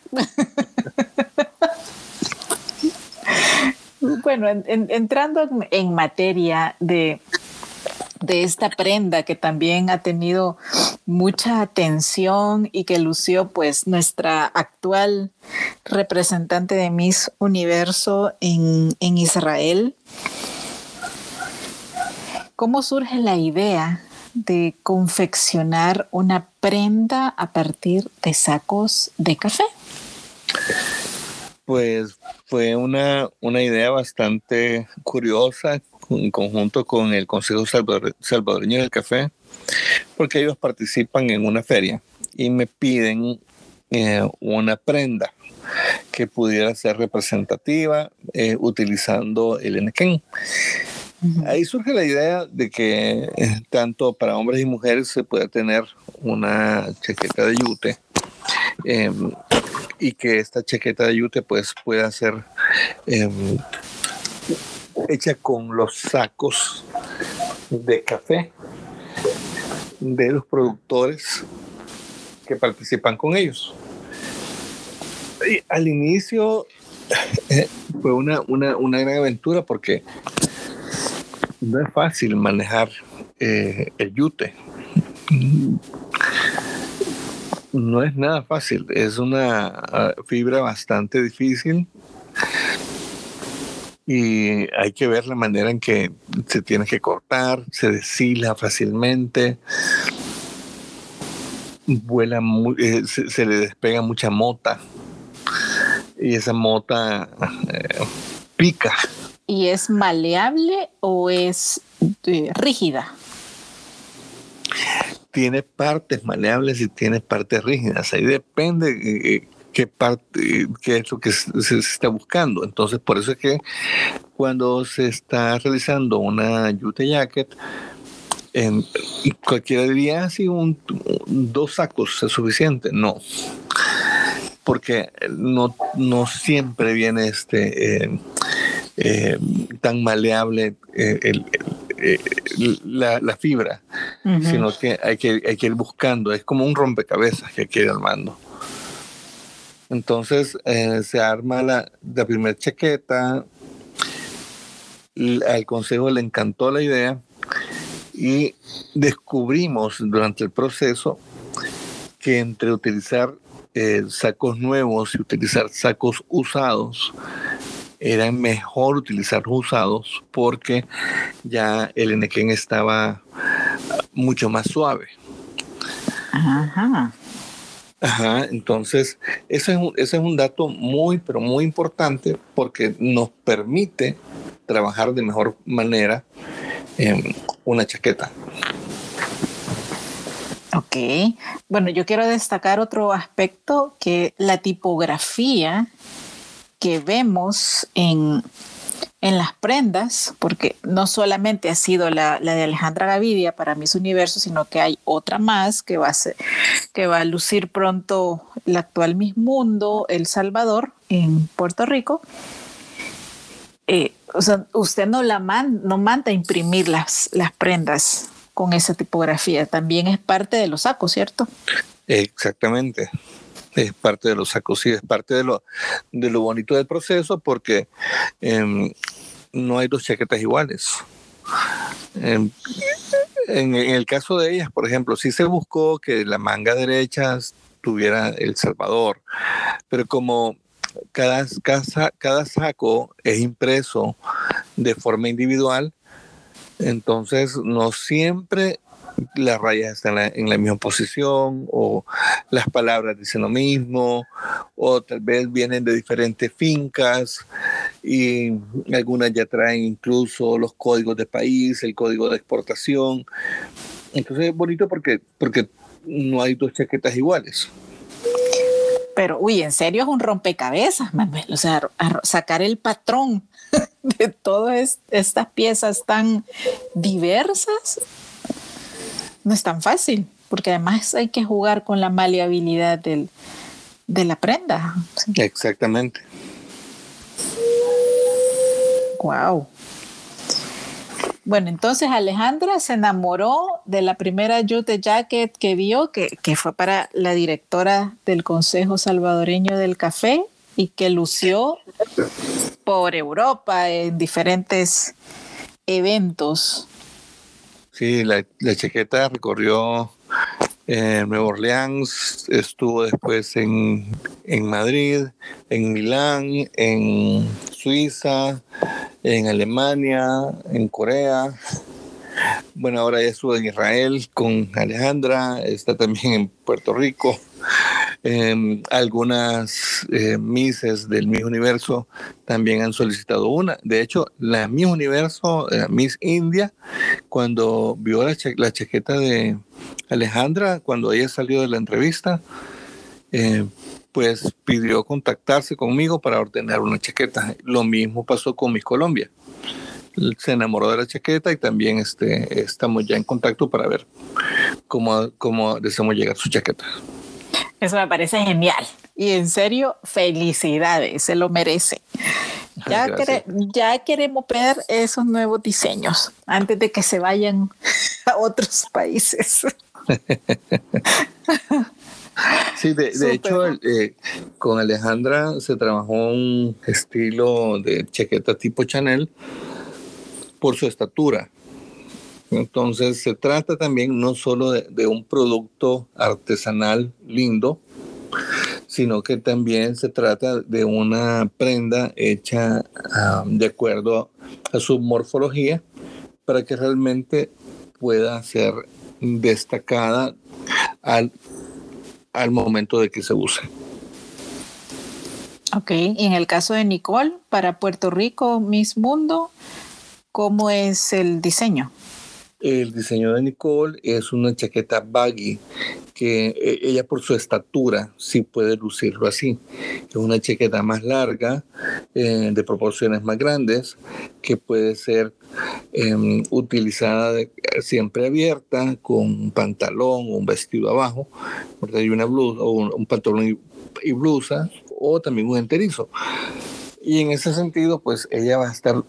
bueno, 4.22 4.48
entrando 4.48 5.48
en 5.70 5.94
materia 5.94 6.76
de 6.80 7.20
de 8.24 8.42
esta 8.42 8.70
prenda 8.70 9.22
que 9.22 9.34
también 9.34 9.90
ha 9.90 10.02
tenido 10.02 10.56
mucha 11.06 11.60
atención 11.60 12.68
y 12.72 12.84
que 12.84 12.98
lució 12.98 13.48
pues 13.48 13.86
nuestra 13.86 14.46
actual 14.46 15.30
representante 15.84 16.74
de 16.74 16.90
Miss 16.90 17.30
Universo 17.38 18.34
en, 18.40 18.94
en 19.00 19.18
Israel. 19.18 19.94
¿Cómo 22.56 22.82
surge 22.82 23.16
la 23.16 23.36
idea 23.36 24.00
de 24.32 24.74
confeccionar 24.82 26.08
una 26.10 26.48
prenda 26.60 27.28
a 27.28 27.52
partir 27.52 28.10
de 28.22 28.34
sacos 28.34 29.10
de 29.16 29.36
café? 29.36 29.64
Pues 31.64 32.18
fue 32.46 32.76
una, 32.76 33.28
una 33.40 33.62
idea 33.62 33.90
bastante 33.90 34.86
curiosa 35.02 35.80
en 36.10 36.30
conjunto 36.30 36.84
con 36.84 37.12
el 37.12 37.26
Consejo 37.26 37.64
Salvadoreño 37.66 38.80
del 38.80 38.90
Café, 38.90 39.30
porque 40.16 40.40
ellos 40.40 40.56
participan 40.56 41.30
en 41.30 41.46
una 41.46 41.62
feria 41.62 42.02
y 42.36 42.50
me 42.50 42.66
piden 42.66 43.40
eh, 43.90 44.28
una 44.40 44.76
prenda 44.76 45.32
que 46.10 46.26
pudiera 46.26 46.74
ser 46.74 46.96
representativa 46.98 48.10
eh, 48.32 48.56
utilizando 48.58 49.58
el 49.58 49.76
enequén. 49.76 50.22
Ahí 51.46 51.64
surge 51.64 51.94
la 51.94 52.04
idea 52.04 52.44
de 52.44 52.68
que 52.68 53.30
eh, 53.36 53.60
tanto 53.70 54.12
para 54.12 54.36
hombres 54.36 54.60
y 54.60 54.66
mujeres 54.66 55.08
se 55.08 55.24
puede 55.24 55.48
tener 55.48 55.84
una 56.20 56.86
chaqueta 57.00 57.46
de 57.46 57.54
yute 57.54 57.96
em, 58.84 59.30
y 59.98 60.12
que 60.12 60.38
esta 60.38 60.62
chaqueta 60.62 61.06
de 61.06 61.16
yute 61.16 61.40
pues 61.40 61.72
pueda 61.82 62.10
ser 62.10 62.44
em, 63.06 63.56
hecha 65.08 65.34
con 65.34 65.76
los 65.76 65.96
sacos 65.96 66.84
de 67.70 68.02
café 68.02 68.52
de 70.00 70.32
los 70.32 70.44
productores 70.46 71.44
que 72.46 72.56
participan 72.56 73.16
con 73.16 73.36
ellos. 73.36 73.74
Al 75.68 75.88
inicio 75.88 76.66
eh, 77.48 77.68
fue 78.00 78.12
una, 78.12 78.40
una, 78.40 79.00
gran 79.00 79.18
aventura 79.18 79.62
porque 79.62 80.02
no 81.60 81.80
es 81.80 81.92
fácil 81.92 82.36
manejar 82.36 82.90
eh, 83.40 83.92
el 83.98 84.14
yute. 84.14 84.54
No 87.72 88.02
es 88.02 88.14
nada 88.14 88.42
fácil, 88.42 88.86
es 88.90 89.18
una 89.18 89.66
ah, 89.66 90.14
fibra 90.26 90.60
bastante 90.60 91.22
difícil 91.22 91.88
y 94.06 94.68
hay 94.76 94.92
que 94.92 95.08
ver 95.08 95.26
la 95.26 95.34
manera 95.34 95.70
en 95.70 95.80
que 95.80 96.12
se 96.46 96.62
tiene 96.62 96.84
que 96.84 97.00
cortar, 97.00 97.64
se 97.70 97.90
deshila 97.90 98.54
fácilmente, 98.54 99.58
vuela, 101.86 102.40
eh, 102.78 103.02
se, 103.06 103.46
le 103.46 103.56
despega 103.56 104.02
mucha 104.02 104.30
mota 104.30 104.78
y 106.20 106.34
esa 106.34 106.52
mota 106.52 107.28
eh, 107.72 108.04
pica. 108.56 108.94
¿Y 109.46 109.68
es 109.68 109.90
maleable 109.90 110.90
o 111.00 111.30
es 111.30 111.80
eh, 112.26 112.50
rígida? 112.54 113.14
Tiene 115.30 115.62
partes 115.62 116.24
maleables 116.24 116.80
y 116.80 116.88
tiene 116.88 117.20
partes 117.20 117.64
rígidas. 117.64 118.12
Ahí 118.12 118.24
depende 118.24 119.48
qué 119.74 119.86
parte, 119.86 120.66
qué 120.80 120.96
es 120.98 121.10
lo 121.10 121.18
que 121.18 121.32
se, 121.32 121.78
está 121.78 122.08
buscando. 122.08 122.64
Entonces, 122.64 122.98
por 123.00 123.18
eso 123.18 123.32
es 123.32 123.38
que 123.38 123.58
cuando 124.36 124.84
se 124.84 125.08
está 125.08 125.58
realizando 125.58 126.18
una 126.18 126.70
yute 126.70 127.06
jacket, 127.06 127.54
en, 128.54 128.84
cualquiera 129.44 129.82
diría, 129.82 130.24
así, 130.24 130.48
un, 130.48 130.78
dos 131.26 131.74
sacos 131.74 132.22
es 132.22 132.32
suficiente. 132.32 132.90
No. 132.92 133.20
porque 134.62 135.10
no, 135.28 135.76
no 135.96 136.26
siempre 136.26 136.94
viene 136.94 137.26
este 137.26 138.04
eh, 138.04 138.18
eh, 138.96 139.38
tan 139.82 140.02
maleable 140.02 140.76
la, 142.84 143.36
fibra, 143.36 143.82
sino 144.42 144.76
que 144.78 144.98
hay, 145.02 145.16
que 145.16 145.42
hay 145.46 145.56
que 145.56 145.66
ir 145.66 145.74
buscando, 145.74 146.32
es 146.32 146.44
como 146.44 146.64
un 146.64 146.74
rompecabezas 146.74 147.52
que 147.52 147.62
hay 147.62 147.66
que 147.66 147.80
ir 147.80 147.90
armando. 147.90 148.38
Entonces 149.90 150.56
se 151.02 151.20
arma 151.20 151.62
la, 151.62 151.90
la 152.14 152.24
primera 152.24 152.56
chaqueta, 152.56 153.44
al 155.48 155.66
consejo 155.66 156.10
le 156.10 156.20
encantó 156.20 156.70
la 156.70 156.82
idea 156.82 157.20
y 158.12 158.54
descubrimos 158.94 159.96
durante 159.98 160.44
el 160.44 160.50
proceso 160.50 161.18
que 162.18 162.38
entre 162.38 162.72
utilizar 162.72 163.34
eh, 163.74 164.04
sacos 164.08 164.58
nuevos 164.58 165.14
y 165.14 165.20
utilizar 165.20 165.68
sacos 165.68 166.24
usados, 166.28 167.12
era 167.98 168.30
mejor 168.30 168.96
utilizar 168.96 169.42
usados 169.46 170.22
porque 170.30 170.84
ya 171.42 171.90
el 171.94 172.12
enequén 172.12 172.50
estaba 172.50 173.22
mucho 174.12 174.48
más 174.48 174.66
suave. 174.68 175.08
Ajá. 176.32 177.12
Ajá, 178.04 178.44
entonces 178.44 179.18
ese 179.48 179.78
es, 179.96 180.12
un, 180.12 180.36
dato 180.36 180.68
muy, 180.68 181.16
pero 181.16 181.40
muy 181.40 181.64
importante 181.64 182.36
porque 182.54 182.94
nos 182.98 183.30
permite 183.30 184.18
trabajar 184.66 185.14
de 185.14 185.22
mejor 185.22 185.56
manera 185.64 186.22
una 187.64 187.86
chaqueta. 187.86 188.30
Ok, 190.76 190.96
bueno, 191.70 191.88
yo 191.88 192.04
quiero 192.04 192.26
destacar 192.26 192.78
otro 192.78 193.14
aspecto 193.14 193.96
que 193.98 194.34
la 194.36 194.58
tipografía 194.58 195.86
que 196.78 196.98
vemos 196.98 197.88
en, 197.94 198.42
en 199.24 199.38
las 199.38 199.54
prendas, 199.54 200.34
porque 200.38 200.76
no 200.82 201.06
solamente 201.06 201.70
ha 201.70 201.74
sido 201.74 202.10
la, 202.10 202.38
de 202.40 202.62
Alejandra 202.62 203.06
Gavidia 203.06 203.56
para 203.56 203.74
Miss 203.74 203.94
Universo, 203.94 204.38
sino 204.38 204.66
que 204.66 204.82
hay 204.82 204.98
otra 205.04 205.38
más 205.38 205.82
que 205.82 205.96
va 205.96 206.08
a, 206.08 206.12
ser, 206.12 206.36
que 206.92 207.06
va 207.06 207.20
a 207.20 207.24
lucir 207.24 207.68
pronto 207.68 208.44
la 208.66 208.80
actual 208.80 209.14
Miss 209.14 209.34
Mundo, 209.38 210.04
El 210.10 210.26
Salvador, 210.26 210.92
en 211.08 211.48
Puerto 211.48 211.86
Rico. 211.86 212.20
Eh, 213.86 214.12
o 214.34 214.42
sea, 214.42 214.66
usted 214.74 215.06
no 215.06 215.22
la 215.22 215.38
man, 215.38 215.80
no 215.84 215.96
manda 215.96 216.30
a 216.30 216.34
imprimir 216.34 216.88
las, 216.88 217.30
las 217.32 217.50
prendas 217.52 218.28
con 218.52 218.74
esa 218.74 218.92
tipografía. 218.92 219.64
También 219.64 220.06
es 220.06 220.18
parte 220.18 220.58
de 220.58 220.66
los 220.66 220.82
sacos, 220.82 221.12
¿cierto? 221.12 221.48
Exactamente. 222.06 223.08
Es 223.74 223.92
parte 223.92 224.28
de 224.28 224.36
los 224.36 224.50
sacos, 224.50 224.86
y 224.86 224.90
es 224.90 225.00
parte 225.00 225.34
de 225.34 225.44
lo, 225.44 225.64
de 226.12 226.30
lo 226.30 226.42
bonito 226.42 226.76
del 226.76 226.86
proceso 226.86 227.38
porque 227.38 227.88
em, 228.40 228.92
no 229.54 229.78
hay 229.78 229.88
dos 229.88 230.04
chaquetas 230.04 230.40
iguales. 230.40 230.90
En, 232.14 232.52
el 233.74 234.06
caso 234.06 234.38
de 234.38 234.54
ellas, 234.54 234.68
por 234.72 234.86
ejemplo, 234.86 235.16
sí 235.16 235.32
se 235.32 235.44
buscó 235.44 235.98
que 235.98 236.24
la 236.24 236.38
manga 236.38 236.74
derecha 236.74 237.38
tuviera 237.82 238.30
El 238.30 238.56
Salvador, 238.56 239.20
pero 239.88 240.06
como 240.06 240.56
cada, 241.12 241.46
cada, 241.62 242.10
cada 242.16 242.44
saco 242.46 243.14
es 243.22 243.40
impreso 243.40 244.16
de 244.76 244.94
forma 244.94 245.28
individual, 245.28 245.92
entonces, 246.78 247.56
no 247.56 247.92
siempre 247.92 248.80
las 249.36 249.60
rayas 249.60 249.92
están 249.92 250.18
en 250.18 250.48
la, 250.48 250.58
misma 250.58 250.76
posición 250.76 251.66
o 251.70 252.04
las 252.50 252.68
palabras 252.68 253.18
dicen 253.18 253.42
lo 253.42 253.48
mismo 253.48 254.26
o 254.76 255.02
tal 255.02 255.20
vez 255.20 255.50
vienen 255.50 255.84
de 255.84 255.94
diferentes 255.94 256.52
fincas 256.52 257.46
y 258.02 258.52
algunas 258.92 259.32
ya 259.32 259.46
traen 259.46 259.84
incluso 259.84 260.58
los 260.58 260.72
códigos 260.74 261.16
de 261.16 261.26
país, 261.26 261.82
el 261.82 261.94
código 261.94 262.28
de 262.28 262.36
exportación. 262.36 263.24
Entonces 264.12 264.46
es 264.46 264.54
bonito 264.54 264.88
porque, 264.88 265.20
porque 265.38 265.68
no 266.04 266.42
hay 266.42 266.54
dos 266.54 266.72
chaquetas 266.72 267.16
iguales. 267.16 267.68
Pero, 269.14 269.38
uy, 269.38 269.62
en 269.62 269.70
serio 269.70 270.02
es 270.02 270.08
un 270.08 270.18
rompecabezas, 270.18 271.14
Manuel. 271.14 271.44
O 271.50 271.56
sea, 271.56 271.88
sacar 272.24 272.62
el 272.62 272.78
patrón 272.78 273.46
de 274.02 274.28
todas 274.28 274.98
estas 275.10 275.46
piezas 275.50 276.04
tan 276.04 276.44
diversas 276.94 278.00
no 279.44 279.54
es 279.54 279.62
tan 279.62 279.82
fácil, 279.82 280.26
porque 280.48 280.70
además 280.70 281.14
hay 281.14 281.28
que 281.28 281.44
jugar 281.44 281.84
con 281.84 282.00
la 282.00 282.10
maleabilidad 282.10 282.98
del, 282.98 283.28
de 284.06 284.24
la 284.24 284.36
prenda. 284.36 284.94
Exactamente. 285.36 286.20
Wow. 289.22 289.66
Bueno, 291.46 291.68
entonces 291.68 292.08
Alejandra 292.10 292.80
se 292.80 292.94
enamoró 292.94 293.80
de 293.84 294.00
la 294.00 294.14
primera 294.14 294.60
Jute 294.66 294.98
Jacket 295.00 295.56
que 295.56 295.74
vio, 295.74 296.10
que, 296.10 296.38
que 296.40 296.56
fue 296.56 296.72
para 296.72 297.10
la 297.12 297.32
directora 297.32 298.16
del 298.24 298.44
Consejo 298.44 298.96
Salvadoreño 298.96 299.76
del 299.76 299.98
Café 299.98 300.42
y 300.76 300.88
que 300.88 301.10
lució 301.10 301.78
por 302.84 303.14
Europa 303.14 303.90
en 303.90 304.16
diferentes 304.16 305.14
eventos. 305.86 306.88
Sí, 307.94 308.24
la, 308.24 308.44
chaqueta 308.74 309.28
recorrió 309.28 310.10
eh, 310.88 311.24
Nueva 311.28 311.44
Orleans, 311.44 312.48
estuvo 312.48 313.04
después 313.04 313.54
en, 313.54 314.08
en, 314.42 314.66
Madrid, 314.66 315.26
en 315.70 315.92
Milán, 315.92 316.68
en 316.74 317.48
Suiza, 317.70 318.60
en 319.22 319.46
Alemania, 319.46 320.26
en 320.72 320.88
Corea. 320.88 321.54
Bueno, 322.74 322.98
ahora 322.98 323.22
ya 323.22 323.28
estuvo 323.28 323.54
en 323.54 323.66
Israel 323.66 324.28
con 324.34 324.72
Alejandra, 324.74 325.62
está 325.62 325.96
también 325.96 326.32
en 326.32 326.48
Puerto 326.48 326.94
Rico. 326.94 327.38
Em, 328.22 328.82
algunas 328.90 330.06
eh, 330.10 330.38
Misses 330.38 331.08
del 331.10 331.26
Miss 331.26 331.44
Universo 331.44 332.08
también 332.46 332.80
han 332.80 332.94
solicitado 332.94 333.48
una. 333.48 333.78
De 333.82 334.00
hecho, 334.00 334.26
la 334.38 334.66
Miss 334.66 334.86
Universo, 334.86 335.70
eh, 335.70 335.86
Miss 335.90 336.16
India, 336.20 336.72
cuando 337.28 337.96
vio 337.98 338.24
la, 338.24 338.34
la, 338.56 338.72
chaqueta 338.72 339.18
de 339.18 339.58
Alejandra, 340.08 340.80
cuando 340.80 341.12
ella 341.12 341.28
salió 341.28 341.60
de 341.60 341.68
la 341.68 341.76
entrevista, 341.76 342.40
eh, 343.30 343.66
pues 344.10 344.54
pidió 344.64 345.04
contactarse 345.04 345.76
conmigo 345.76 346.18
para 346.18 346.40
ordenar 346.40 346.80
una 346.80 346.98
chaqueta. 346.98 347.54
Lo 347.62 347.84
mismo 347.84 348.24
pasó 348.24 348.56
con 348.56 348.72
Miss 348.72 348.84
Colombia. 348.84 349.30
Se 350.38 350.52
enamoró 350.52 350.90
de 350.90 350.96
la 350.96 351.06
chaqueta 351.06 351.52
y 351.52 351.56
también 351.56 351.98
este, 351.98 352.62
estamos 352.62 353.04
ya 353.06 353.16
en 353.16 353.24
contacto 353.24 353.68
para 353.68 353.86
ver 353.88 354.06
cómo, 354.86 355.30
cómo 355.36 355.78
deseamos 355.80 356.14
llegar 356.14 356.36
su 356.36 356.48
chaqueta. 356.48 356.86
Eso 357.84 357.96
me 357.96 358.08
parece 358.08 358.38
genial. 358.38 358.82
Y 359.14 359.32
en 359.32 359.46
serio, 359.46 359.96
felicidades, 360.04 361.22
se 361.22 361.34
lo 361.34 361.50
merece. 361.50 362.00
Ya, 362.88 363.14
ya 363.74 363.98
queremos 363.98 364.46
ver 364.48 364.78
esos 364.88 365.26
nuevos 365.26 365.62
diseños 365.62 366.32
antes 366.46 366.78
de 366.78 366.90
que 366.90 367.02
se 367.02 367.18
vayan 367.18 367.68
a 368.26 368.38
otros 368.38 368.86
países. 368.90 369.66
Sí, 372.76 372.94
de, 372.94 373.12
hecho, 373.32 373.68
eh, 373.68 374.14
con 374.58 374.80
Alejandra 374.80 375.60
se 375.60 375.76
trabajó 375.76 376.14
un 376.14 376.76
estilo 376.84 377.78
de 377.78 378.04
chaqueta 378.10 378.58
tipo 378.58 378.82
Chanel 378.82 379.30
por 380.58 380.74
su 380.74 380.88
estatura. 380.88 381.48
Entonces 382.50 383.22
se 383.22 383.34
trata 383.34 383.76
también 383.76 384.20
no 384.20 384.34
solo 384.34 384.70
de, 384.70 385.06
un 385.06 385.24
producto 385.24 386.08
artesanal 386.14 387.12
lindo, 387.26 387.80
sino 388.86 389.22
que 389.22 389.36
también 389.36 389.96
se 389.96 390.08
trata 390.08 390.60
de 390.60 390.84
una 390.84 391.50
prenda 391.56 392.12
hecha 392.16 392.84
de 393.46 393.66
acuerdo 393.66 394.30
a 394.72 394.80
su 394.80 394.98
morfología 394.98 395.82
para 396.44 396.64
que 396.64 396.76
realmente 396.76 397.50
pueda 397.98 398.42
ser 398.42 398.74
destacada 399.20 400.34
al, 401.02 401.32
al 402.32 402.50
momento 402.50 403.00
de 403.00 403.10
que 403.10 403.22
se 403.22 403.34
use. 403.34 403.62
Ok, 405.76 405.90
y 405.90 406.24
en 406.24 406.34
el 406.34 406.46
caso 406.46 406.74
de 406.74 406.84
Nicole, 406.84 407.32
para 407.48 407.80
Puerto 407.80 408.10
Rico, 408.10 408.60
Miss 408.60 408.96
Mundo, 408.96 409.50
¿cómo 410.30 410.70
es 410.70 411.12
el 411.12 411.40
diseño? 411.40 411.90
El 412.64 412.92
diseño 412.92 413.34
de 413.34 413.42
Nicole 413.42 414.00
es 414.02 414.32
una 414.32 414.56
chaqueta 414.56 415.04
baggy 415.06 415.58
que 416.14 416.46
eh, 416.46 416.78
ella 416.80 417.04
por 417.06 417.20
su 417.20 417.34
estatura 417.34 418.14
sí 418.16 418.40
puede 418.40 418.74
lucirlo 418.76 419.26
así. 419.26 419.58
Es 420.08 420.16
una 420.16 420.40
chaqueta 420.40 420.82
más 420.82 421.02
larga, 421.02 421.62
eh, 422.14 422.52
de 422.54 422.64
proporciones 422.64 423.22
más 423.22 423.36
grandes, 423.36 423.98
que 424.40 424.56
puede 424.56 424.94
ser 424.94 425.34
em, 425.92 426.42
utilizada 426.48 427.38
siempre 427.82 428.28
abierta 428.28 428.96
con 429.02 429.26
un 429.26 429.50
pantalón 429.50 430.30
o 430.30 430.36
un 430.38 430.46
vestido 430.46 430.88
abajo, 430.88 431.28
hay 431.92 432.08
una 432.08 432.24
blusa 432.24 432.62
o 432.62 432.70
un, 432.96 433.04
pantalón 433.04 433.58
y 434.02 434.12
blusa 434.12 434.70
o 434.98 435.20
también 435.20 435.50
un 435.50 435.58
enterizo. 435.58 436.08
Y 437.02 437.20
en 437.20 437.30
ese 437.30 437.52
sentido, 437.52 438.00
pues 438.00 438.26
ella 438.30 438.56
va 438.56 438.70
a 438.70 438.72
estar 438.72 439.04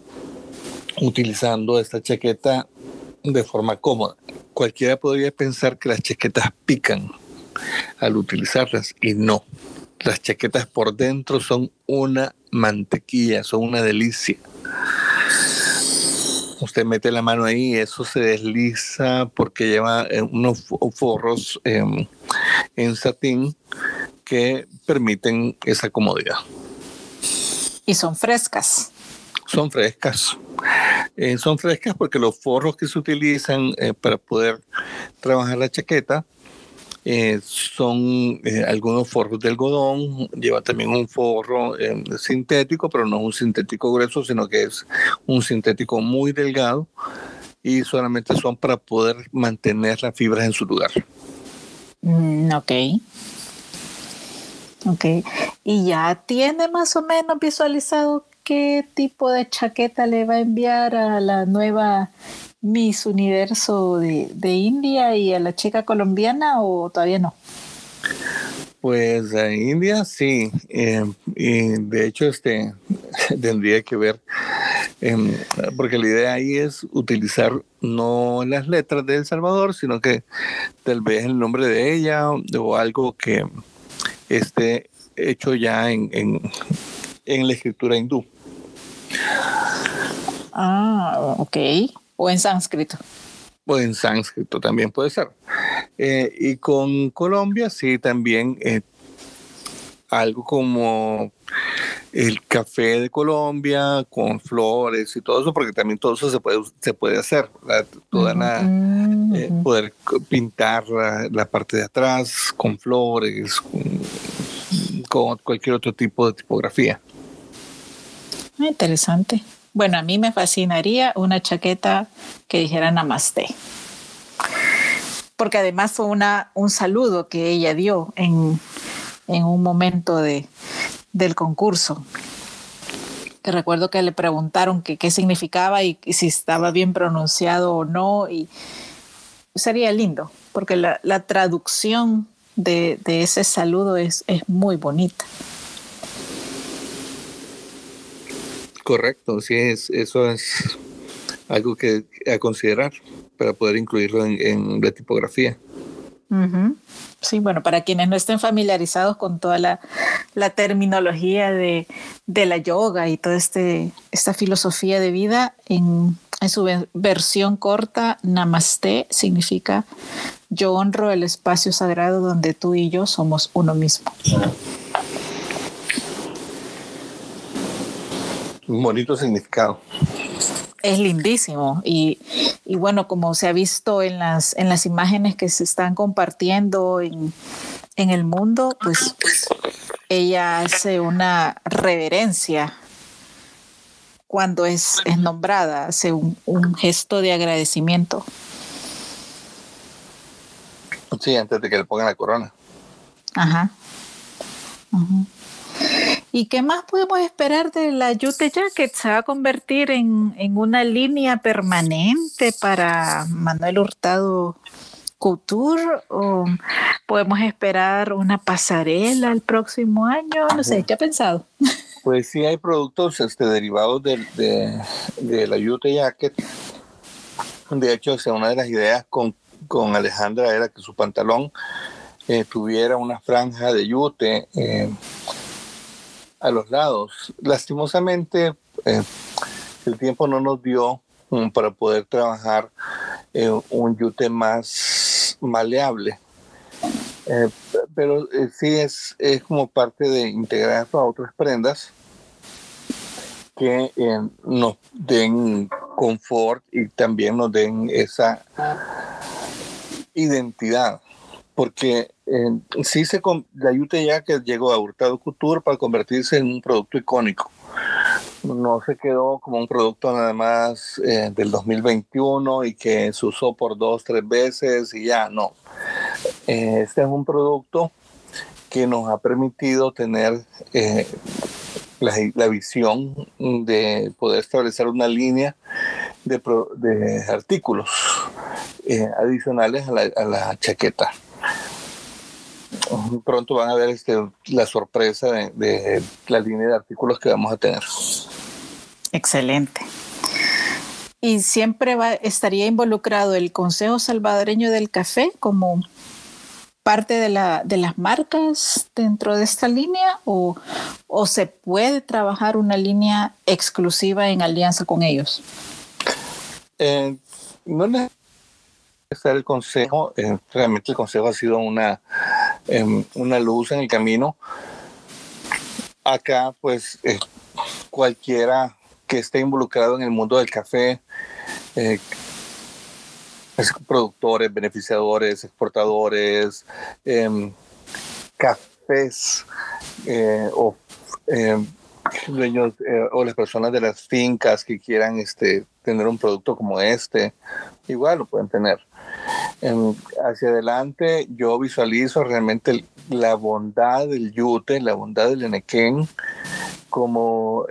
utilizando 1.00 1.80
esta 1.80 2.02
chaqueta 2.02 2.68
de 3.32 3.44
forma 3.44 3.76
cómoda. 3.76 4.16
Cualquiera 4.54 4.96
podría 4.96 5.30
pensar 5.30 5.78
que 5.78 5.88
las 5.88 6.00
chaquetas 6.00 6.50
pican 6.64 7.10
al 7.98 8.16
utilizarlas 8.16 8.94
y 9.00 9.14
no. 9.14 9.44
Las 10.00 10.20
chaquetas 10.20 10.66
por 10.66 10.94
dentro 10.94 11.40
son 11.40 11.70
una 11.86 12.34
mantequilla, 12.50 13.44
son 13.44 13.62
una 13.62 13.82
delicia. 13.82 14.36
Usted 16.60 16.84
mete 16.84 17.10
la 17.10 17.22
mano 17.22 17.44
ahí, 17.44 17.74
eso 17.74 18.04
se 18.04 18.20
desliza 18.20 19.26
porque 19.26 19.68
lleva 19.68 20.06
eh, 20.10 20.22
unos 20.22 20.64
forros 20.94 21.60
em, 21.64 22.06
en 22.76 22.96
satín 22.96 23.54
que 24.24 24.66
permiten 24.86 25.56
esa 25.64 25.90
comodidad. 25.90 26.36
Y 27.84 27.94
son 27.94 28.16
frescas. 28.16 28.90
Son 29.46 29.70
frescas. 29.70 30.36
Eh, 31.16 31.38
son 31.38 31.58
frescas 31.58 31.94
porque 31.94 32.18
los 32.18 32.38
forros 32.38 32.76
que 32.76 32.86
se 32.86 32.98
utilizan 32.98 33.72
eh, 33.78 33.94
para 33.94 34.18
poder 34.18 34.60
trabajar 35.20 35.56
la 35.56 35.70
chaqueta 35.70 36.26
eh, 37.06 37.40
son 37.42 38.40
algunos 38.66 39.08
forros 39.08 39.38
de 39.38 39.48
algodón, 39.48 40.28
lleva 40.30 40.60
también 40.60 40.90
un 40.90 41.08
forro 41.08 41.74
sintético, 42.18 42.90
pero 42.90 43.06
no 43.06 43.18
un 43.18 43.32
sintético 43.32 43.92
grueso, 43.92 44.24
sino 44.24 44.48
que 44.48 44.64
es 44.64 44.84
un 45.24 45.40
sintético 45.40 46.00
muy 46.00 46.32
delgado 46.32 46.88
y 47.62 47.82
solamente 47.82 48.36
son 48.36 48.56
para 48.56 48.76
poder 48.76 49.28
mantener 49.30 50.02
las 50.02 50.14
fibras 50.16 50.44
en 50.44 50.52
su 50.52 50.64
lugar. 50.64 50.90
Mm, 52.00 52.52
ok. 52.52 52.72
Ok. 54.86 55.04
¿Y 55.64 55.86
ya 55.86 56.22
tiene 56.26 56.68
más 56.68 56.94
o 56.96 57.02
menos 57.02 57.38
visualizado 57.40 58.26
qué 58.46 58.86
tipo 58.94 59.32
de 59.32 59.48
chaqueta 59.48 60.06
le 60.06 60.24
va 60.24 60.34
a 60.34 60.40
enviar 60.40 60.94
a 60.94 61.18
la 61.18 61.46
nueva 61.46 62.12
Miss 62.60 63.04
Universo 63.04 63.98
de, 63.98 64.52
India 64.54 65.16
y 65.16 65.34
a 65.34 65.40
la 65.40 65.56
chica 65.56 65.84
colombiana 65.84 66.62
o 66.62 66.88
todavía 66.88 67.18
no? 67.18 67.34
Pues 68.80 69.34
a 69.34 69.52
India 69.52 70.04
sí, 70.04 70.52
eh, 70.68 71.04
y 71.34 71.70
de 71.70 72.06
hecho 72.06 72.26
este 72.26 72.72
tendría 73.40 73.82
que 73.82 73.96
ver, 73.96 74.20
em, 75.00 75.32
porque 75.76 75.98
la 75.98 76.06
idea 76.06 76.34
ahí 76.34 76.54
es 76.54 76.86
utilizar 76.92 77.52
no 77.80 78.44
las 78.46 78.68
letras 78.68 79.04
de 79.06 79.16
El 79.16 79.26
Salvador, 79.26 79.74
sino 79.74 80.00
que 80.00 80.22
tal 80.84 81.00
vez 81.00 81.24
el 81.24 81.36
nombre 81.36 81.66
de 81.66 81.94
ella 81.94 82.30
o, 82.30 82.76
algo 82.76 83.12
que 83.14 83.44
esté 84.28 84.88
hecho 85.16 85.56
ya 85.56 85.90
en, 85.90 86.10
en 86.12 87.46
la 87.48 87.52
escritura 87.52 87.96
hindú. 87.96 88.24
Ah, 90.52 91.34
ok. 91.38 91.56
O 92.16 92.30
en 92.30 92.38
sánscrito. 92.38 92.96
O 93.66 93.78
en 93.78 93.94
sánscrito 93.94 94.60
también 94.60 94.90
puede 94.90 95.10
ser. 95.10 95.28
Eh, 95.98 96.32
y 96.38 96.56
con 96.56 97.10
Colombia 97.10 97.68
sí 97.68 97.98
también 97.98 98.56
eh, 98.60 98.80
algo 100.08 100.44
como 100.44 101.32
el 102.12 102.42
café 102.46 103.00
de 103.00 103.10
Colombia 103.10 104.06
con 104.08 104.40
flores 104.40 105.14
y 105.16 105.20
todo 105.20 105.40
eso, 105.40 105.52
porque 105.52 105.72
también 105.72 105.98
todo 105.98 106.14
eso 106.14 106.30
se 106.30 106.40
puede, 106.40 106.60
se 106.80 106.94
puede 106.94 107.18
hacer. 107.18 107.50
toda 108.10 108.62
eh, 109.34 109.50
poder 109.62 109.92
pintar 110.28 110.84
la, 110.88 111.44
parte 111.44 111.76
de 111.76 111.84
atrás 111.84 112.54
con 112.56 112.78
flores, 112.78 113.60
con 115.08 115.36
cualquier 115.38 115.76
otro 115.76 115.92
tipo 115.92 116.26
de 116.26 116.32
tipografía. 116.32 117.00
Ah, 118.58 118.66
interesante. 118.66 119.42
Bueno, 119.74 119.98
a 119.98 120.02
mí 120.02 120.18
me 120.18 120.32
fascinaría 120.32 121.12
una 121.16 121.40
chaqueta 121.42 122.08
que 122.48 122.60
dijera 122.60 122.90
Namaste. 122.90 123.46
Porque 125.36 125.58
además 125.58 125.92
fue 125.92 126.06
una, 126.06 126.50
un 126.54 126.70
saludo 126.70 127.28
que 127.28 127.50
ella 127.50 127.74
dio 127.74 128.14
en, 128.16 128.58
un 129.26 129.62
momento 129.62 130.16
de, 130.16 130.48
del 131.12 131.34
concurso. 131.34 132.06
Que 133.42 133.52
recuerdo 133.52 133.90
que 133.90 134.00
le 134.00 134.12
preguntaron 134.12 134.80
qué 134.80 135.10
significaba 135.10 135.82
y, 135.82 135.98
si 136.10 136.28
estaba 136.28 136.70
bien 136.70 136.94
pronunciado 136.94 137.74
o 137.74 137.84
no. 137.84 138.30
Y 138.30 138.48
sería 139.54 139.92
lindo, 139.92 140.30
porque 140.52 140.76
la, 140.76 141.20
traducción 141.26 142.26
de, 142.56 142.98
ese 143.04 143.44
saludo 143.44 143.98
es, 143.98 144.24
es 144.26 144.48
muy 144.48 144.76
bonita. 144.76 145.26
Correcto, 148.86 149.40
sí, 149.40 149.56
es, 149.56 149.90
eso 149.90 150.30
es 150.30 150.78
algo 151.48 151.74
que 151.74 152.04
a 152.32 152.38
considerar 152.38 152.92
para 153.36 153.52
poder 153.52 153.74
incluirlo 153.76 154.24
en, 154.24 154.80
la 154.80 154.92
tipografía. 154.92 155.56
Sí, 157.20 157.40
bueno, 157.40 157.64
para 157.64 157.80
quienes 157.80 158.08
no 158.08 158.14
estén 158.14 158.38
familiarizados 158.38 159.16
con 159.16 159.40
toda 159.40 159.58
la, 159.58 159.80
terminología 160.50 161.50
de, 161.50 161.88
la 162.28 162.58
yoga 162.58 163.08
y 163.08 163.16
toda 163.16 163.34
este, 163.34 163.90
esta 164.12 164.34
filosofía 164.34 165.00
de 165.00 165.10
vida, 165.10 165.56
en, 165.66 166.16
en 166.40 166.48
su 166.48 166.86
versión 166.94 167.56
corta, 167.56 168.18
Namaste 168.22 169.08
significa 169.10 169.84
yo 170.48 170.74
honro 170.74 171.10
el 171.10 171.24
espacio 171.24 171.72
sagrado 171.72 172.20
donde 172.20 172.54
tú 172.54 172.76
y 172.76 172.88
yo 172.88 173.06
somos 173.06 173.50
uno 173.52 173.74
mismo. 173.74 174.12
Bonito 178.66 179.16
significado. 179.16 179.80
Es 180.82 180.98
lindísimo 180.98 181.82
y, 181.84 182.18
bueno, 182.64 183.08
como 183.08 183.34
se 183.34 183.48
ha 183.48 183.52
visto 183.52 184.02
en 184.02 184.18
las, 184.18 184.54
en 184.56 184.68
las 184.68 184.86
imágenes 184.86 185.34
que 185.34 185.48
se 185.48 185.64
están 185.64 185.94
compartiendo 185.94 187.00
en, 187.00 187.32
el 187.96 188.24
mundo, 188.24 188.76
pues 188.80 189.16
ella 190.08 190.60
hace 190.60 191.00
una 191.00 191.60
reverencia 191.64 192.74
cuando 194.26 194.66
es, 194.66 194.98
nombrada, 195.18 195.86
hace 195.86 196.12
un, 196.12 196.36
gesto 196.76 197.20
de 197.20 197.32
agradecimiento. 197.32 198.24
Sí, 201.20 201.36
antes 201.36 201.60
de 201.60 201.70
que 201.70 201.78
le 201.78 201.84
pongan 201.84 202.06
la 202.06 202.14
corona. 202.14 202.52
Ajá. 203.34 203.70
¿Y 206.36 206.48
qué 206.48 206.60
más 206.60 206.84
podemos 206.84 207.18
esperar 207.20 207.72
de 207.72 207.92
la 207.92 208.12
Yute 208.12 208.50
Jacket? 208.50 208.92
¿Se 208.92 209.08
va 209.08 209.16
a 209.16 209.22
convertir 209.22 209.90
en, 209.90 210.34
una 210.54 210.84
línea 210.84 211.38
permanente 211.38 212.52
para 212.60 213.24
Manuel 213.30 213.78
Hurtado 213.78 214.54
Couture? 215.16 216.02
¿O 216.08 216.44
podemos 217.06 217.40
esperar 217.40 218.12
una 218.12 218.36
pasarela 218.36 219.32
el 219.32 219.40
próximo 219.40 220.04
año? 220.04 220.46
No 220.54 220.62
sé, 220.62 220.82
¿qué 220.82 220.92
ha 220.92 220.98
pensado? 220.98 221.46
Pues 222.04 222.28
sí, 222.28 222.44
hay 222.44 222.58
productos 222.58 223.18
este, 223.18 223.46
derivados 223.46 224.02
de, 224.02 224.78
la 225.48 225.56
Yute 225.56 225.94
Jacket. 225.94 226.34
De 227.70 227.92
hecho, 227.94 228.14
una 228.26 228.50
de 228.50 228.56
las 228.56 228.68
ideas 228.68 229.06
con, 229.08 229.34
Alejandra 229.96 230.54
era 230.54 230.68
que 230.68 230.82
su 230.82 230.94
pantalón 230.94 231.50
eh, 232.28 232.44
tuviera 232.44 232.98
una 232.98 233.20
franja 233.20 233.72
de 233.72 233.88
yute. 233.88 234.46
Eh, 234.54 234.88
a 236.40 236.50
los 236.50 236.70
lados. 236.70 237.32
Lastimosamente, 237.40 238.54
eh, 238.84 239.02
el 239.84 239.98
tiempo 239.98 240.26
no 240.26 240.40
nos 240.40 240.62
dio 240.62 241.00
um, 241.30 241.50
para 241.50 241.70
poder 241.70 242.04
trabajar 242.04 242.70
eh, 243.32 243.50
un 243.70 243.96
yute 243.96 244.28
más 244.28 245.36
maleable. 245.40 246.18
Eh, 247.26 247.48
pero 247.94 248.28
sí 248.56 248.68
es, 248.68 249.16
es 249.18 249.42
como 249.42 249.66
parte 249.66 250.08
de 250.08 250.28
integrar 250.28 250.86
a 250.92 250.98
otras 250.98 251.32
prendas 251.34 251.90
que 253.56 253.90
nos 254.44 254.76
den 254.92 255.68
confort 255.96 256.62
y 256.70 256.88
también 256.88 257.38
nos 257.38 257.50
den 257.50 257.88
esa 257.90 258.44
identidad 260.12 261.00
porque 261.56 262.10
eh, 262.26 262.60
sí 262.84 263.06
se 263.06 263.20
la 263.54 263.72
Yute 263.72 264.04
ya 264.04 264.20
que 264.20 264.40
llegó 264.40 264.72
a 264.72 264.78
Hurtado 264.78 265.18
Couture 265.18 265.62
para 265.62 265.78
convertirse 265.78 266.36
en 266.36 266.48
un 266.48 266.60
producto 266.60 266.98
icónico. 266.98 267.50
No 268.42 268.80
se 268.84 268.96
quedó 268.96 269.38
como 269.38 269.56
un 269.56 269.66
producto 269.66 270.12
nada 270.12 270.34
más 270.34 271.00
eh, 271.04 271.32
del 271.34 271.50
2021 271.50 272.64
y 272.64 272.74
que 272.74 273.10
se 273.14 273.24
usó 273.24 273.54
por 273.54 273.78
dos, 273.78 274.04
tres 274.04 274.28
veces 274.28 274.92
y 274.92 275.06
ya, 275.06 275.30
no. 275.30 275.54
Eh, 276.46 276.82
este 276.82 277.00
es 277.00 277.08
un 277.08 277.24
producto 277.24 277.90
que 278.68 278.86
nos 278.86 279.08
ha 279.08 279.16
permitido 279.16 279.92
tener 279.92 280.44
la, 282.00 282.12
la, 282.34 282.48
visión 282.48 283.14
de 283.38 284.12
poder 284.18 284.40
establecer 284.40 284.88
una 284.88 285.08
línea 285.08 285.56
de, 286.24 286.42
de 286.76 287.24
artículos 287.30 287.88
adicionales 289.18 289.86
la, 289.86 290.02
a 290.14 290.24
la 290.24 290.56
chaqueta. 290.58 291.10
Pronto 293.24 293.54
van 293.54 293.70
a 293.70 293.74
ver 293.74 293.88
este, 293.90 294.16
la 294.46 294.66
sorpresa 294.66 295.30
de, 295.32 296.02
la 296.28 296.40
línea 296.40 296.68
de 296.68 296.74
artículos 296.74 297.18
que 297.18 297.28
vamos 297.28 297.52
a 297.52 297.56
tener. 297.56 297.82
Excelente. 299.12 299.80
¿Y 301.20 301.40
siempre 301.40 301.96
va, 301.96 302.14
estaría 302.14 302.66
involucrado 302.66 303.34
el 303.34 303.52
Consejo 303.52 303.98
Salvadoreño 303.98 304.70
del 304.70 304.90
Café 304.90 305.32
como 305.40 305.80
parte 306.82 307.14
de, 307.14 307.28
la, 307.28 307.62
de 307.64 307.78
las 307.78 307.98
marcas 307.98 308.88
dentro 308.94 309.36
de 309.36 309.42
esta 309.42 309.66
línea 309.66 310.20
o, 310.24 310.56
o 311.08 311.26
se 311.26 311.46
puede 311.46 312.00
trabajar 312.00 312.56
una 312.56 312.76
línea 312.76 313.34
exclusiva 313.44 314.28
en 314.28 314.40
alianza 314.40 314.84
con 314.84 315.02
ellos? 315.02 315.42
Eh, 316.78 317.16
no 317.64 317.86
necesariamente 317.86 318.16
el 319.24 319.44
consejo, 319.44 320.12
eh, 320.16 320.38
realmente 320.52 320.92
el 320.92 320.96
consejo 320.96 321.28
ha 321.28 321.32
sido 321.32 321.58
una, 321.58 322.00
una 323.14 323.38
luz 323.38 323.72
en 323.72 323.80
el 323.80 323.88
camino. 323.88 324.36
Acá, 326.04 326.54
pues, 326.60 326.98
eh, 327.02 327.18
cualquiera 327.90 328.76
que 329.06 329.18
esté 329.18 329.40
involucrado 329.40 329.96
en 329.96 330.02
el 330.02 330.10
mundo 330.10 330.38
del 330.38 330.50
café, 330.50 331.00
eh, 331.74 331.98
productores, 333.86 334.52
beneficiadores, 334.52 335.44
exportadores, 335.44 336.64
em, 337.04 337.52
cafés 338.36 339.44
eh, 340.06 340.50
o 340.52 340.76
em, 341.26 341.66
dueños 342.26 342.74
eh, 342.80 343.08
o 343.12 343.24
las 343.24 343.34
personas 343.34 343.72
de 343.72 343.80
las 343.80 344.00
fincas 344.02 344.64
que 344.64 344.78
quieran 344.78 345.18
este, 345.18 345.64
tener 345.82 346.06
un 346.06 346.18
producto 346.18 346.56
como 346.56 346.80
este, 346.80 347.34
igual 347.88 348.18
lo 348.18 348.26
pueden 348.26 348.48
tener. 348.48 348.78
Em, 349.60 349.94
hacia 350.24 350.48
adelante 350.48 351.26
yo 351.30 351.58
visualizo 351.58 352.24
realmente 352.24 352.84
la 353.08 353.34
bondad 353.34 354.06
del 354.08 354.32
yute, 354.32 354.80
la 354.80 354.94
bondad 354.94 355.28
del 355.30 355.44
enequén 355.44 356.08
como 356.90 357.66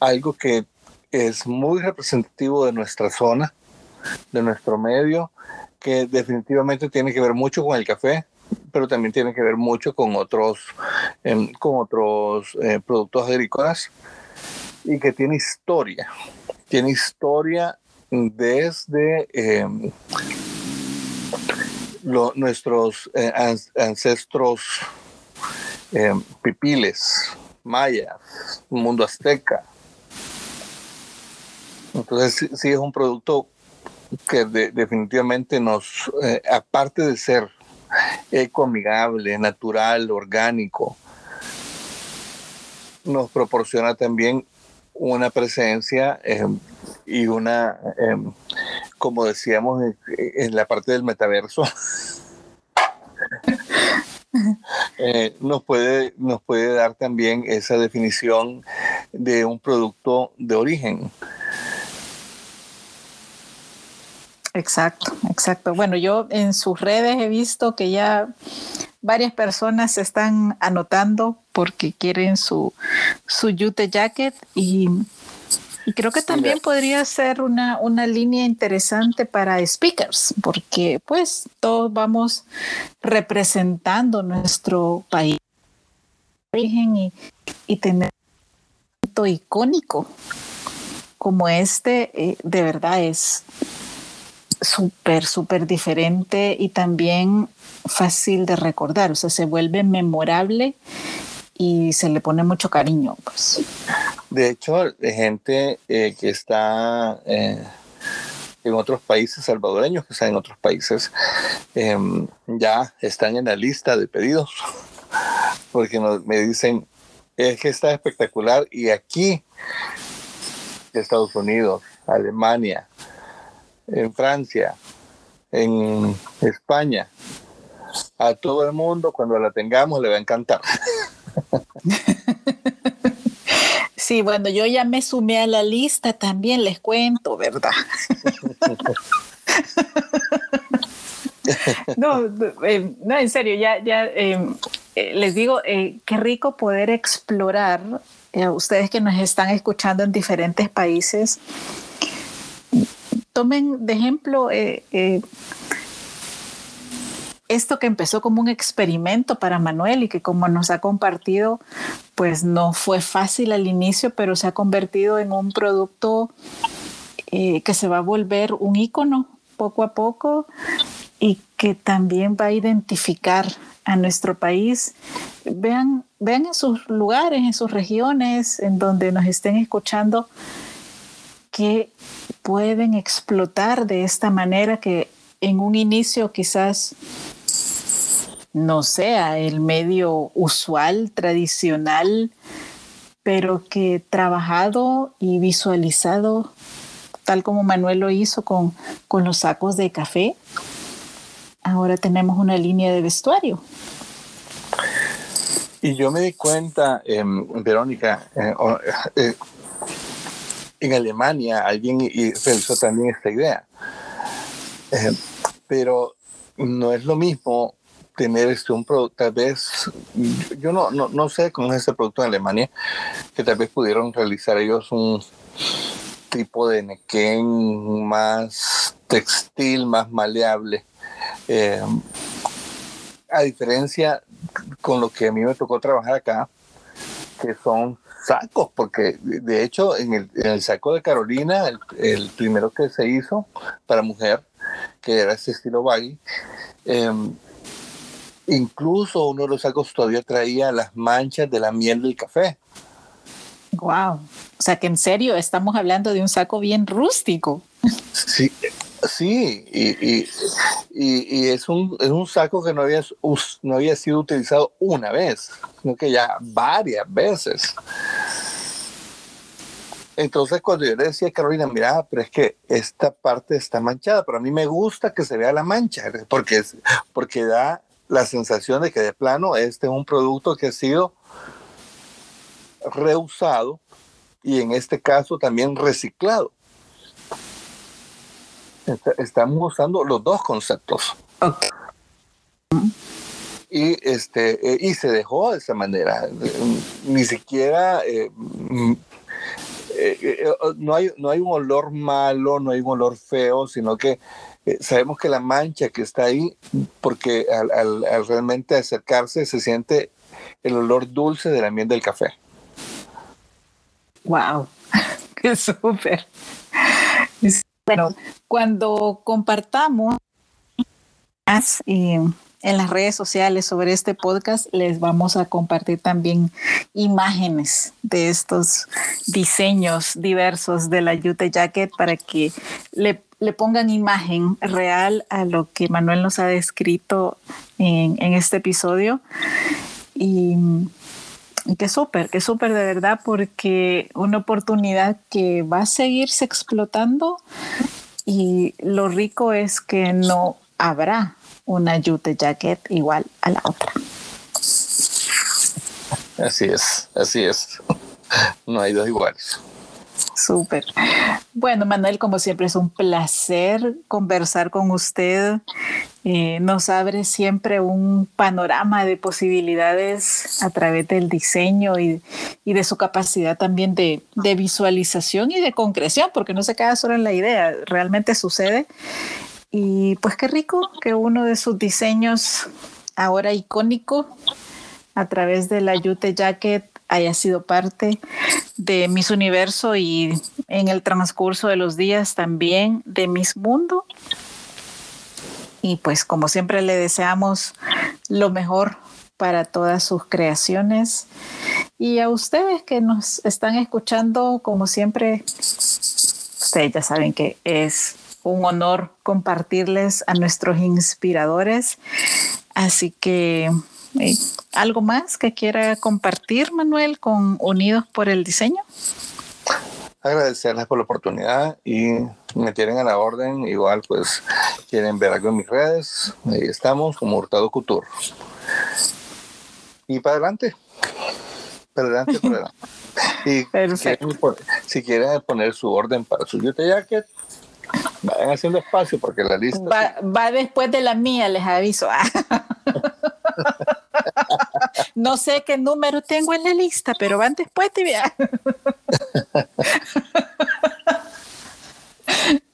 algo 0.00 0.32
que 0.32 0.64
es 1.12 1.46
muy 1.46 1.80
representativo 1.80 2.64
de 2.66 2.72
nuestra 2.72 3.10
zona, 3.10 3.52
de 4.32 4.42
nuestro 4.42 4.78
medio, 4.78 5.30
que 5.78 6.06
definitivamente 6.06 6.88
tiene 6.88 7.12
que 7.12 7.20
ver 7.20 7.34
mucho 7.34 7.64
con 7.64 7.76
el 7.76 7.86
café, 7.86 8.24
pero 8.72 8.88
también 8.88 9.12
tiene 9.12 9.34
que 9.34 9.42
ver 9.42 9.56
mucho 9.56 9.94
con 9.94 10.16
otros, 10.16 10.60
em, 11.24 11.52
con 11.52 11.76
otros 11.76 12.56
eh, 12.62 12.80
productos 12.84 13.28
agrícolas 13.28 13.90
y 14.84 14.98
que 14.98 15.12
tiene 15.12 15.36
historia. 15.36 16.08
Tiene 16.68 16.90
historia 16.90 17.78
desde 18.10 19.28
em, 19.32 19.90
nuestros 22.34 23.10
eh, 23.14 23.32
ancestros 23.76 24.80
em, 25.92 26.22
pipiles, 26.42 27.32
mayas, 27.62 28.64
mundo 28.68 29.04
azteca, 29.04 29.64
entonces 31.94 32.50
sí, 32.58 32.70
es 32.70 32.78
un 32.78 32.92
producto 32.92 33.48
que 34.28 34.44
definitivamente 34.44 35.60
nos, 35.60 36.10
eh, 36.22 36.42
aparte 36.50 37.02
de 37.02 37.16
ser 37.16 37.50
ecoamigable, 38.30 39.38
natural, 39.38 40.10
orgánico, 40.10 40.96
nos 43.04 43.30
proporciona 43.30 43.94
también 43.94 44.46
una 44.94 45.30
presencia 45.30 46.20
em, 46.22 46.58
y 47.06 47.26
una, 47.26 47.78
em, 47.98 48.32
como 48.98 49.24
decíamos 49.24 49.82
en, 50.16 50.54
la 50.54 50.66
parte 50.66 50.92
del 50.92 51.02
metaverso, 51.02 51.64
eh, 54.98 55.34
nos, 55.40 55.64
puede, 55.64 56.14
nos 56.18 56.42
puede 56.42 56.72
dar 56.74 56.94
también 56.94 57.44
esa 57.46 57.76
definición 57.78 58.64
de 59.12 59.44
un 59.44 59.58
producto 59.58 60.32
de 60.38 60.54
origen. 60.54 61.10
Exacto, 64.54 65.16
exacto. 65.30 65.74
Bueno, 65.74 65.96
yo 65.96 66.26
en 66.30 66.52
sus 66.52 66.80
redes 66.80 67.16
he 67.18 67.28
visto 67.28 67.74
que 67.74 67.90
ya 67.90 68.28
varias 69.00 69.32
personas 69.32 69.92
se 69.92 70.02
están 70.02 70.56
anotando 70.60 71.38
porque 71.52 71.92
quieren 71.92 72.36
su, 72.36 72.74
su 73.26 73.48
Yute 73.48 73.88
Jacket 73.88 74.34
y, 74.54 74.88
creo 75.96 76.12
que 76.12 76.22
también 76.22 76.60
podría 76.60 77.04
ser 77.06 77.40
una, 77.40 77.78
una 77.78 78.06
línea 78.06 78.44
interesante 78.44 79.24
para 79.24 79.66
speakers, 79.66 80.34
porque 80.42 81.00
pues 81.04 81.48
todos 81.58 81.92
vamos 81.92 82.44
representando 83.00 84.22
nuestro 84.22 85.04
país 85.10 85.38
origen 86.52 86.96
y, 86.96 87.12
y 87.66 87.76
tener 87.76 88.10
un 89.16 89.26
icónico 89.26 90.06
como 91.16 91.48
este, 91.48 92.10
eh, 92.14 92.36
de 92.42 92.62
verdad 92.62 93.02
es 93.02 93.44
súper, 94.62 95.24
súper 95.26 95.66
diferente 95.66 96.56
y 96.58 96.70
también 96.70 97.48
fácil 97.86 98.46
de 98.46 98.56
recordar, 98.56 99.12
o 99.12 99.14
sea, 99.14 99.30
se 99.30 99.44
vuelve 99.44 99.82
memorable 99.82 100.74
y 101.54 101.92
se 101.92 102.08
le 102.08 102.20
pone 102.20 102.42
mucho 102.44 102.70
cariño. 102.70 103.16
Pues. 103.24 103.60
De 104.30 104.50
hecho, 104.50 104.84
gente 105.00 105.78
eh, 105.88 106.14
que 106.18 106.30
está 106.30 107.20
eh, 107.26 107.62
en 108.64 108.74
otros 108.74 109.00
países, 109.00 109.44
salvadoreños 109.44 110.06
que 110.06 110.12
están 110.12 110.28
en 110.30 110.36
otros 110.36 110.56
países, 110.58 111.12
em, 111.74 112.26
ya 112.46 112.94
están 113.00 113.36
en 113.36 113.46
la 113.46 113.56
lista 113.56 113.96
de 113.96 114.08
pedidos, 114.08 114.50
porque 115.72 116.00
me 116.00 116.40
dicen, 116.40 116.86
es 117.36 117.60
que 117.60 117.68
está 117.68 117.92
espectacular 117.92 118.66
y 118.70 118.90
aquí, 118.90 119.42
Estados 120.92 121.34
Unidos, 121.34 121.82
Alemania, 122.06 122.88
en 123.86 124.12
Francia, 124.12 124.74
en 125.50 126.16
España. 126.40 127.08
A 128.16 128.34
todo 128.34 128.66
el 128.66 128.72
mundo, 128.72 129.12
cuando 129.12 129.38
la 129.38 129.50
tengamos, 129.50 130.00
le 130.00 130.08
va 130.08 130.16
a 130.16 130.18
encantar. 130.18 130.62
Sí, 134.02 134.20
bueno, 134.20 134.48
yo 134.48 134.66
ya 134.66 134.84
me 134.84 135.00
sumé 135.00 135.38
a 135.38 135.46
la 135.46 135.62
lista 135.62 136.12
también, 136.12 136.64
les 136.64 136.80
cuento, 136.80 137.36
¿verdad? 137.36 137.70
no, 141.96 142.24
eh, 142.64 142.92
no, 143.04 143.16
en 143.16 143.30
serio, 143.30 143.54
ya, 143.54 143.82
ya 143.82 144.06
eh, 144.06 144.44
eh, 144.96 145.14
les 145.14 145.36
digo, 145.36 145.60
qué 145.62 146.16
rico 146.16 146.56
poder 146.56 146.90
explorar, 146.90 147.80
ustedes 148.52 148.90
que 148.90 149.00
nos 149.00 149.14
están 149.20 149.50
escuchando 149.50 150.02
en 150.02 150.10
diferentes 150.10 150.68
países, 150.68 151.38
tomen 153.32 153.86
de 153.86 153.92
ejemplo 153.92 154.50
eh, 154.50 154.84
eh, 154.92 155.20
esto 157.48 157.78
que 157.78 157.86
empezó 157.86 158.20
como 158.20 158.40
un 158.40 158.48
experimento 158.48 159.38
para 159.38 159.58
Manuel 159.58 160.04
y 160.04 160.08
que 160.08 160.22
como 160.22 160.48
nos 160.48 160.70
ha 160.70 160.80
compartido, 160.80 161.60
pues 162.14 162.44
no 162.44 162.72
fue 162.72 163.00
fácil 163.00 163.52
al 163.52 163.66
inicio, 163.66 164.10
pero 164.10 164.36
se 164.36 164.46
ha 164.46 164.52
convertido 164.52 165.18
en 165.18 165.32
un 165.32 165.52
producto 165.52 166.30
eh, 167.30 167.60
que 167.62 167.74
se 167.74 167.88
va 167.88 167.98
a 167.98 168.02
volver 168.02 168.54
un 168.54 168.76
icono 168.76 169.26
poco 169.56 169.82
a 169.82 169.92
poco 169.92 170.46
y 171.20 171.40
que 171.56 171.74
también 171.74 172.36
va 172.40 172.46
a 172.46 172.52
identificar 172.52 173.46
a 173.84 173.96
nuestro 173.96 174.38
país. 174.38 174.94
Vean, 175.44 176.04
vean 176.20 176.46
en 176.46 176.54
sus 176.54 176.88
lugares, 176.88 177.40
en 177.40 177.52
sus 177.52 177.70
regiones, 177.70 178.60
en 178.60 178.78
donde 178.78 179.12
nos 179.12 179.26
estén 179.26 179.56
escuchando, 179.56 180.28
que 181.50 181.90
pueden 182.42 182.94
explotar 182.94 183.86
de 183.86 184.04
esta 184.04 184.30
manera 184.30 184.78
que 184.78 185.08
en 185.40 185.60
un 185.60 185.74
inicio 185.74 186.32
quizás 186.32 186.94
no 188.52 188.82
sea 188.82 189.38
el 189.38 189.60
medio 189.60 190.30
usual, 190.34 191.10
tradicional, 191.12 192.30
pero 193.22 193.64
que 193.68 194.04
trabajado 194.10 195.14
y 195.18 195.38
visualizado, 195.38 196.52
tal 197.24 197.42
como 197.42 197.62
Manuel 197.62 198.00
lo 198.00 198.10
hizo 198.10 198.42
con, 198.42 198.74
los 199.10 199.38
sacos 199.38 199.76
de 199.76 199.90
café, 199.90 200.36
ahora 201.62 201.96
tenemos 201.96 202.38
una 202.38 202.56
línea 202.56 202.92
de 202.92 203.00
vestuario. 203.00 203.62
Y 205.80 205.96
yo 205.96 206.10
me 206.10 206.20
di 206.20 206.32
cuenta, 206.32 207.02
em, 207.04 207.46
Verónica, 207.62 208.28
eh, 208.36 208.54
eh, 209.16 209.34
en 210.82 210.94
Alemania 210.94 211.60
alguien 211.60 211.98
realizó 212.44 212.76
también 212.76 213.14
esta 213.14 213.30
idea. 213.30 213.64
Eh, 214.90 215.12
pero 215.66 216.14
no 216.56 216.92
es 216.92 217.04
lo 217.04 217.16
mismo 217.16 217.74
tener 218.16 218.48
este 218.48 218.72
un 218.72 218.84
producto, 218.84 219.16
tal 219.16 219.32
vez, 219.32 219.90
yo 220.58 220.72
no, 220.72 220.90
no, 220.90 221.08
no, 221.08 221.28
sé 221.28 221.50
con 221.50 221.72
este 221.72 221.94
producto 221.94 222.22
en 222.22 222.28
Alemania, 222.28 222.70
que 223.34 223.42
tal 223.42 223.56
vez 223.56 223.70
pudieron 223.70 224.12
realizar 224.12 224.58
ellos 224.58 224.92
un 224.92 225.22
tipo 226.28 226.68
de 226.68 226.82
nequén 226.82 228.06
más 228.06 228.94
textil, 229.06 229.86
más 229.86 230.10
maleable. 230.10 230.84
Eh, 231.48 231.80
a 233.30 233.42
diferencia 233.42 234.22
con 234.80 235.00
lo 235.00 235.08
que 235.08 235.28
a 235.28 235.32
mí 235.32 235.40
me 235.40 235.54
tocó 235.54 235.80
trabajar 235.80 236.14
acá, 236.14 236.48
que 237.40 237.54
son 237.54 237.98
sacos, 238.24 238.70
porque 238.74 239.18
de 239.20 239.64
hecho 239.64 239.96
en 239.96 240.30
el, 240.34 240.62
saco 240.62 240.94
de 240.94 241.02
Carolina, 241.02 241.64
el, 241.98 242.30
primero 242.30 242.70
que 242.70 242.88
se 242.88 243.06
hizo 243.08 243.46
para 243.86 244.02
mujer, 244.02 244.42
que 245.00 245.18
era 245.18 245.32
ese 245.32 245.50
estilo 245.50 245.82
baggy, 245.82 246.16
em, 246.84 247.34
incluso 248.46 249.28
uno 249.28 249.42
de 249.42 249.48
los 249.48 249.62
sacos 249.62 249.92
todavía 249.92 250.22
traía 250.22 250.72
las 250.72 250.94
manchas 250.96 251.50
de 251.50 251.60
la 251.60 251.72
miel 251.72 252.02
del 252.02 252.16
café. 252.16 252.56
Wow. 253.72 254.14
O 254.14 254.62
sea 254.62 254.76
que 254.76 254.86
en 254.86 254.96
serio 254.96 255.34
estamos 255.34 255.76
hablando 255.76 256.12
de 256.12 256.20
un 256.20 256.28
saco 256.28 256.60
bien 256.60 256.86
rústico. 256.86 257.62
Sí, 258.12 258.52
sí, 259.08 259.64
y, 259.72 260.26
y, 260.90 261.48
es, 261.48 261.68
un, 261.68 261.96
es, 262.00 262.10
un, 262.10 262.26
saco 262.26 262.62
que 262.62 262.72
no 262.72 262.82
había, 262.82 263.04
no 263.62 263.74
había 263.74 263.96
sido 263.96 264.20
utilizado 264.20 264.72
una 264.78 265.10
vez, 265.12 265.50
sino 265.80 265.96
que 265.96 266.10
ya 266.10 266.36
varias 266.40 267.04
veces. 267.12 267.74
Entonces 270.16 270.60
cuando 270.60 270.84
yo 270.84 270.94
le 270.94 271.04
decía 271.04 271.28
a 271.28 271.32
Carolina, 271.32 271.66
mira, 271.66 272.06
pero 272.08 272.22
es 272.22 272.30
que 272.30 272.56
esta 272.68 273.10
parte 273.10 273.56
está 273.56 273.80
manchada, 273.80 274.24
pero 274.24 274.38
a 274.38 274.40
mí 274.40 274.50
me 274.50 274.66
gusta 274.66 275.14
que 275.14 275.24
se 275.24 275.36
vea 275.36 275.52
la 275.52 275.62
mancha, 275.62 276.04
porque, 276.28 276.62
porque 277.12 277.44
da 277.44 277.82
la 278.08 278.26
sensación 278.26 278.82
de 278.82 278.92
que 278.92 279.00
de 279.00 279.14
plano 279.14 279.56
este 279.56 279.86
es 279.86 279.92
un 279.92 280.04
producto 280.04 280.54
que 280.54 280.66
ha 280.66 280.72
sido 280.72 281.14
reusado 282.94 283.80
y 284.42 284.60
en 284.60 284.72
este 284.72 285.00
caso 285.00 285.38
también 285.38 285.76
reciclado. 285.76 286.52
Estamos 289.18 289.72
usando 289.72 290.04
los 290.04 290.22
dos 290.22 290.42
conceptos. 290.42 291.14
Y, 293.70 293.96
este, 294.08 294.74
eh, 294.74 294.78
y 294.80 294.94
se 294.94 295.08
dejó 295.08 295.52
de 295.52 295.58
esa 295.58 295.74
manera. 295.74 296.28
Ni 297.06 297.24
siquiera 297.24 298.02
eh, 298.06 298.30
mm, 298.34 298.92
eh, 299.96 300.46
no, 300.76 300.94
hay, 300.94 301.10
no 301.16 301.30
hay 301.30 301.40
un 301.40 301.52
olor 301.52 301.90
malo, 301.90 302.60
no 302.60 302.70
hay 302.70 302.80
un 302.80 302.88
olor 302.88 303.16
feo, 303.16 303.66
sino 303.66 303.96
que 303.96 304.18
sabemos 304.80 305.18
que 305.18 305.28
la 305.28 305.40
mancha 305.40 305.88
que 305.88 306.02
está 306.02 306.24
ahí, 306.24 306.56
porque 307.00 307.46
al, 307.50 308.04
al 308.04 308.26
realmente 308.26 308.76
acercarse 308.76 309.46
se 309.46 309.60
siente 309.60 310.10
el 310.62 310.76
olor 310.76 311.12
dulce 311.12 311.50
de 311.50 311.60
la 311.60 311.70
miel 311.70 311.88
del 311.88 312.02
café. 312.02 312.34
Wow, 314.24 314.68
qué 315.36 315.56
súper. 315.56 316.26
Bueno, 317.84 318.10
cuando 318.46 319.22
compartamos 319.24 320.16
en 321.44 322.34
las 322.62 322.90
redes 322.90 323.16
sociales 323.16 323.66
sobre 323.66 323.92
este 323.92 324.14
podcast, 324.14 324.68
les 324.72 325.00
vamos 325.00 325.36
a 325.36 325.46
compartir 325.46 325.98
también 325.98 326.52
imágenes 326.94 327.92
de 328.02 328.28
estos 328.28 328.86
diseños 329.26 330.12
diversos 330.14 330.90
de 330.90 331.02
la 331.02 331.14
Yute 331.14 331.50
Jacket 331.50 331.90
para 331.98 332.16
que 332.16 332.52
le, 332.92 333.20
le 333.40 333.52
pongan 333.52 333.90
imagen 333.90 334.56
real 334.60 335.26
a 335.28 335.44
lo 335.44 335.68
que 335.72 335.88
Manuel 335.88 336.22
nos 336.22 336.38
ha 336.38 336.46
descrito 336.46 337.36
en, 337.78 338.16
en 338.22 338.34
este 338.34 338.58
episodio. 338.58 339.20
Y 340.14 340.54
Qué 341.78 341.88
súper, 341.88 342.28
qué 342.28 342.40
súper 342.40 342.74
de 342.74 342.84
verdad, 342.84 343.20
porque 343.24 344.10
una 344.14 344.38
oportunidad 344.38 345.16
que 345.30 345.62
va 345.62 345.80
a 345.80 345.86
seguirse 345.86 346.44
explotando 346.44 347.38
y 348.24 348.74
lo 348.78 349.08
rico 349.08 349.52
es 349.52 349.80
que 349.80 350.12
no 350.12 350.56
habrá 350.78 351.36
una 351.64 352.00
Jute 352.04 352.36
Jacket 352.36 352.80
igual 352.90 353.24
a 353.42 353.50
la 353.50 353.60
otra. 353.64 353.92
Así 356.38 356.64
es, 356.64 357.08
así 357.14 357.44
es. 357.44 357.80
No 358.66 358.80
hay 358.80 358.94
dos 358.94 359.06
iguales. 359.06 359.60
Súper. 360.34 360.84
Bueno, 361.54 361.86
Manuel, 361.86 362.18
como 362.18 362.38
siempre 362.38 362.66
es 362.66 362.76
un 362.76 362.88
placer 362.88 363.94
conversar 364.08 364.70
con 364.70 364.90
usted. 364.90 365.60
Eh, 366.24 366.58
nos 366.60 366.88
abre 366.88 367.24
siempre 367.24 367.80
un 367.80 368.26
panorama 368.36 369.04
de 369.04 369.16
posibilidades 369.16 370.62
a 370.62 370.70
través 370.70 371.08
del 371.08 371.28
diseño 371.28 371.98
y, 371.98 372.22
de 372.64 372.84
su 372.84 372.96
capacidad 372.96 373.58
también 373.58 373.94
de, 373.94 374.22
de, 374.36 374.54
visualización 374.54 375.50
y 375.50 375.60
de 375.60 375.72
concreción, 375.72 376.30
porque 376.32 376.54
no 376.54 376.62
se 376.62 376.76
queda 376.76 376.96
solo 376.96 377.14
en 377.14 377.24
la 377.24 377.32
idea, 377.32 377.74
realmente 377.86 378.34
sucede. 378.34 378.86
Y 379.70 380.16
pues 380.16 380.36
qué 380.36 380.48
rico 380.48 380.90
que 381.00 381.14
uno 381.14 381.44
de 381.44 381.56
sus 381.56 381.78
diseños 381.78 382.68
ahora 383.16 383.52
icónico 383.52 384.36
a 385.14 385.28
través 385.28 385.68
de 385.68 385.80
la 385.80 385.96
Yute 385.96 386.34
Jacket 386.34 386.91
haya 387.12 387.34
sido 387.34 387.62
parte 387.62 388.18
de 388.78 389.06
Miss 389.06 389.30
Universo 389.30 389.96
y 389.96 390.40
en 390.66 390.88
el 390.88 391.02
transcurso 391.02 391.68
de 391.68 391.76
los 391.76 391.96
días 391.98 392.34
también 392.34 393.02
de 393.04 393.28
Miss 393.28 393.54
Mundo. 393.54 394.06
Y 395.82 395.96
pues 395.96 396.24
como 396.24 396.48
siempre 396.48 396.80
le 396.80 396.96
deseamos 396.96 397.74
lo 398.30 398.48
mejor 398.48 398.96
para 399.36 399.66
todas 399.66 400.02
sus 400.02 400.24
creaciones. 400.24 401.26
Y 401.98 402.20
a 402.20 402.30
ustedes 402.30 402.82
que 402.82 403.02
nos 403.02 403.44
están 403.44 403.76
escuchando, 403.76 404.60
como 404.62 404.86
siempre, 404.86 405.44
ustedes 405.48 406.92
ya 406.92 407.02
saben 407.02 407.34
que 407.34 407.58
es 407.64 408.16
un 408.42 408.64
honor 408.64 409.10
compartirles 409.22 410.24
a 410.26 410.32
nuestros 410.32 410.78
inspiradores. 410.78 411.98
Así 412.74 413.10
que 413.10 413.70
eh, 414.18 414.34
¿Algo 414.72 415.02
más 415.02 415.36
que 415.36 415.52
quiera 415.52 415.96
compartir, 415.96 416.72
Manuel, 416.72 417.18
con 417.18 417.58
Unidos 417.60 418.04
por 418.10 418.28
el 418.28 418.42
Diseño? 418.42 418.82
Agradecerles 420.22 420.86
por 420.86 420.98
la 420.98 421.04
oportunidad 421.04 421.78
y 421.84 422.12
me 422.54 422.72
tienen 422.72 422.96
a 422.98 423.04
la 423.04 423.18
orden. 423.18 423.66
Igual, 423.66 424.02
pues, 424.08 424.42
quieren 424.88 425.18
ver 425.18 425.32
algo 425.32 425.50
en 425.50 425.56
mis 425.56 425.66
redes. 425.66 426.32
Ahí 426.46 426.62
estamos, 426.62 427.18
como 427.18 427.36
Hurtado 427.36 427.68
Couture. 427.70 428.06
Y 430.06 430.20
para 430.20 430.36
adelante. 430.36 430.74
Para 431.92 432.08
adelante, 432.08 432.40
para 432.40 432.54
adelante. 432.54 432.78
Y 433.44 433.66
si 434.86 435.02
quieren 435.02 435.40
poner 435.42 435.74
su 435.74 435.92
orden 435.92 436.24
para 436.24 436.46
su 436.46 436.58
Yute 436.58 436.86
Jacket, 436.86 437.26
vayan 438.22 438.50
haciendo 438.50 438.78
espacio 438.78 439.18
porque 439.18 439.42
la 439.42 439.58
lista. 439.58 439.82
Va, 439.82 440.14
va 440.22 440.52
después 440.52 440.90
de 440.92 441.00
la 441.00 441.16
mía, 441.16 441.48
les 441.48 441.64
aviso. 441.64 442.08
no 445.14 445.36
sé 445.36 445.62
qué 445.66 445.78
número 445.78 446.22
tengo 446.22 446.54
en 446.54 446.64
la 446.64 446.74
lista, 446.74 447.12
pero 447.18 447.38
van 447.38 447.54
después 447.54 447.90
de 447.94 448.20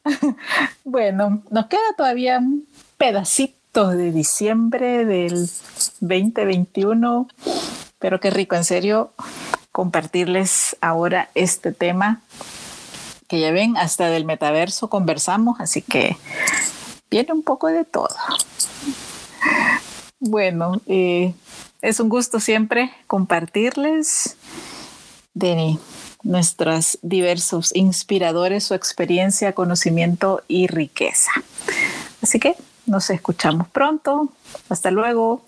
bueno, 0.84 1.42
nos 1.50 1.66
queda 1.66 1.80
todavía 1.96 2.38
un 2.38 2.66
pedacito 2.96 3.88
de 3.88 4.12
diciembre 4.12 5.04
del 5.04 5.50
2021, 6.00 7.28
pero 7.98 8.20
qué 8.20 8.30
rico, 8.30 8.56
en 8.56 8.64
serio, 8.64 9.12
compartirles 9.72 10.76
ahora 10.80 11.30
este 11.34 11.72
tema 11.72 12.22
que 13.28 13.40
ya 13.40 13.52
ven, 13.52 13.76
hasta 13.76 14.08
del 14.08 14.24
metaverso 14.24 14.88
conversamos, 14.88 15.60
así 15.60 15.82
que 15.82 16.16
viene 17.10 17.32
un 17.34 17.42
poco 17.42 17.68
de 17.68 17.84
todo. 17.84 18.16
Bueno, 20.18 20.80
eh, 20.86 21.34
es 21.82 22.00
un 22.00 22.08
gusto 22.08 22.40
siempre 22.40 22.92
compartirles 23.06 24.36
de 25.34 25.78
nuestros 26.22 26.98
diversos 27.02 27.74
inspiradores, 27.74 28.64
su 28.64 28.74
experiencia, 28.74 29.52
conocimiento 29.52 30.42
y 30.48 30.66
riqueza. 30.66 31.30
Así 32.22 32.40
que 32.40 32.56
nos 32.86 33.10
escuchamos 33.10 33.68
pronto. 33.68 34.32
Hasta 34.68 34.90
luego. 34.90 35.42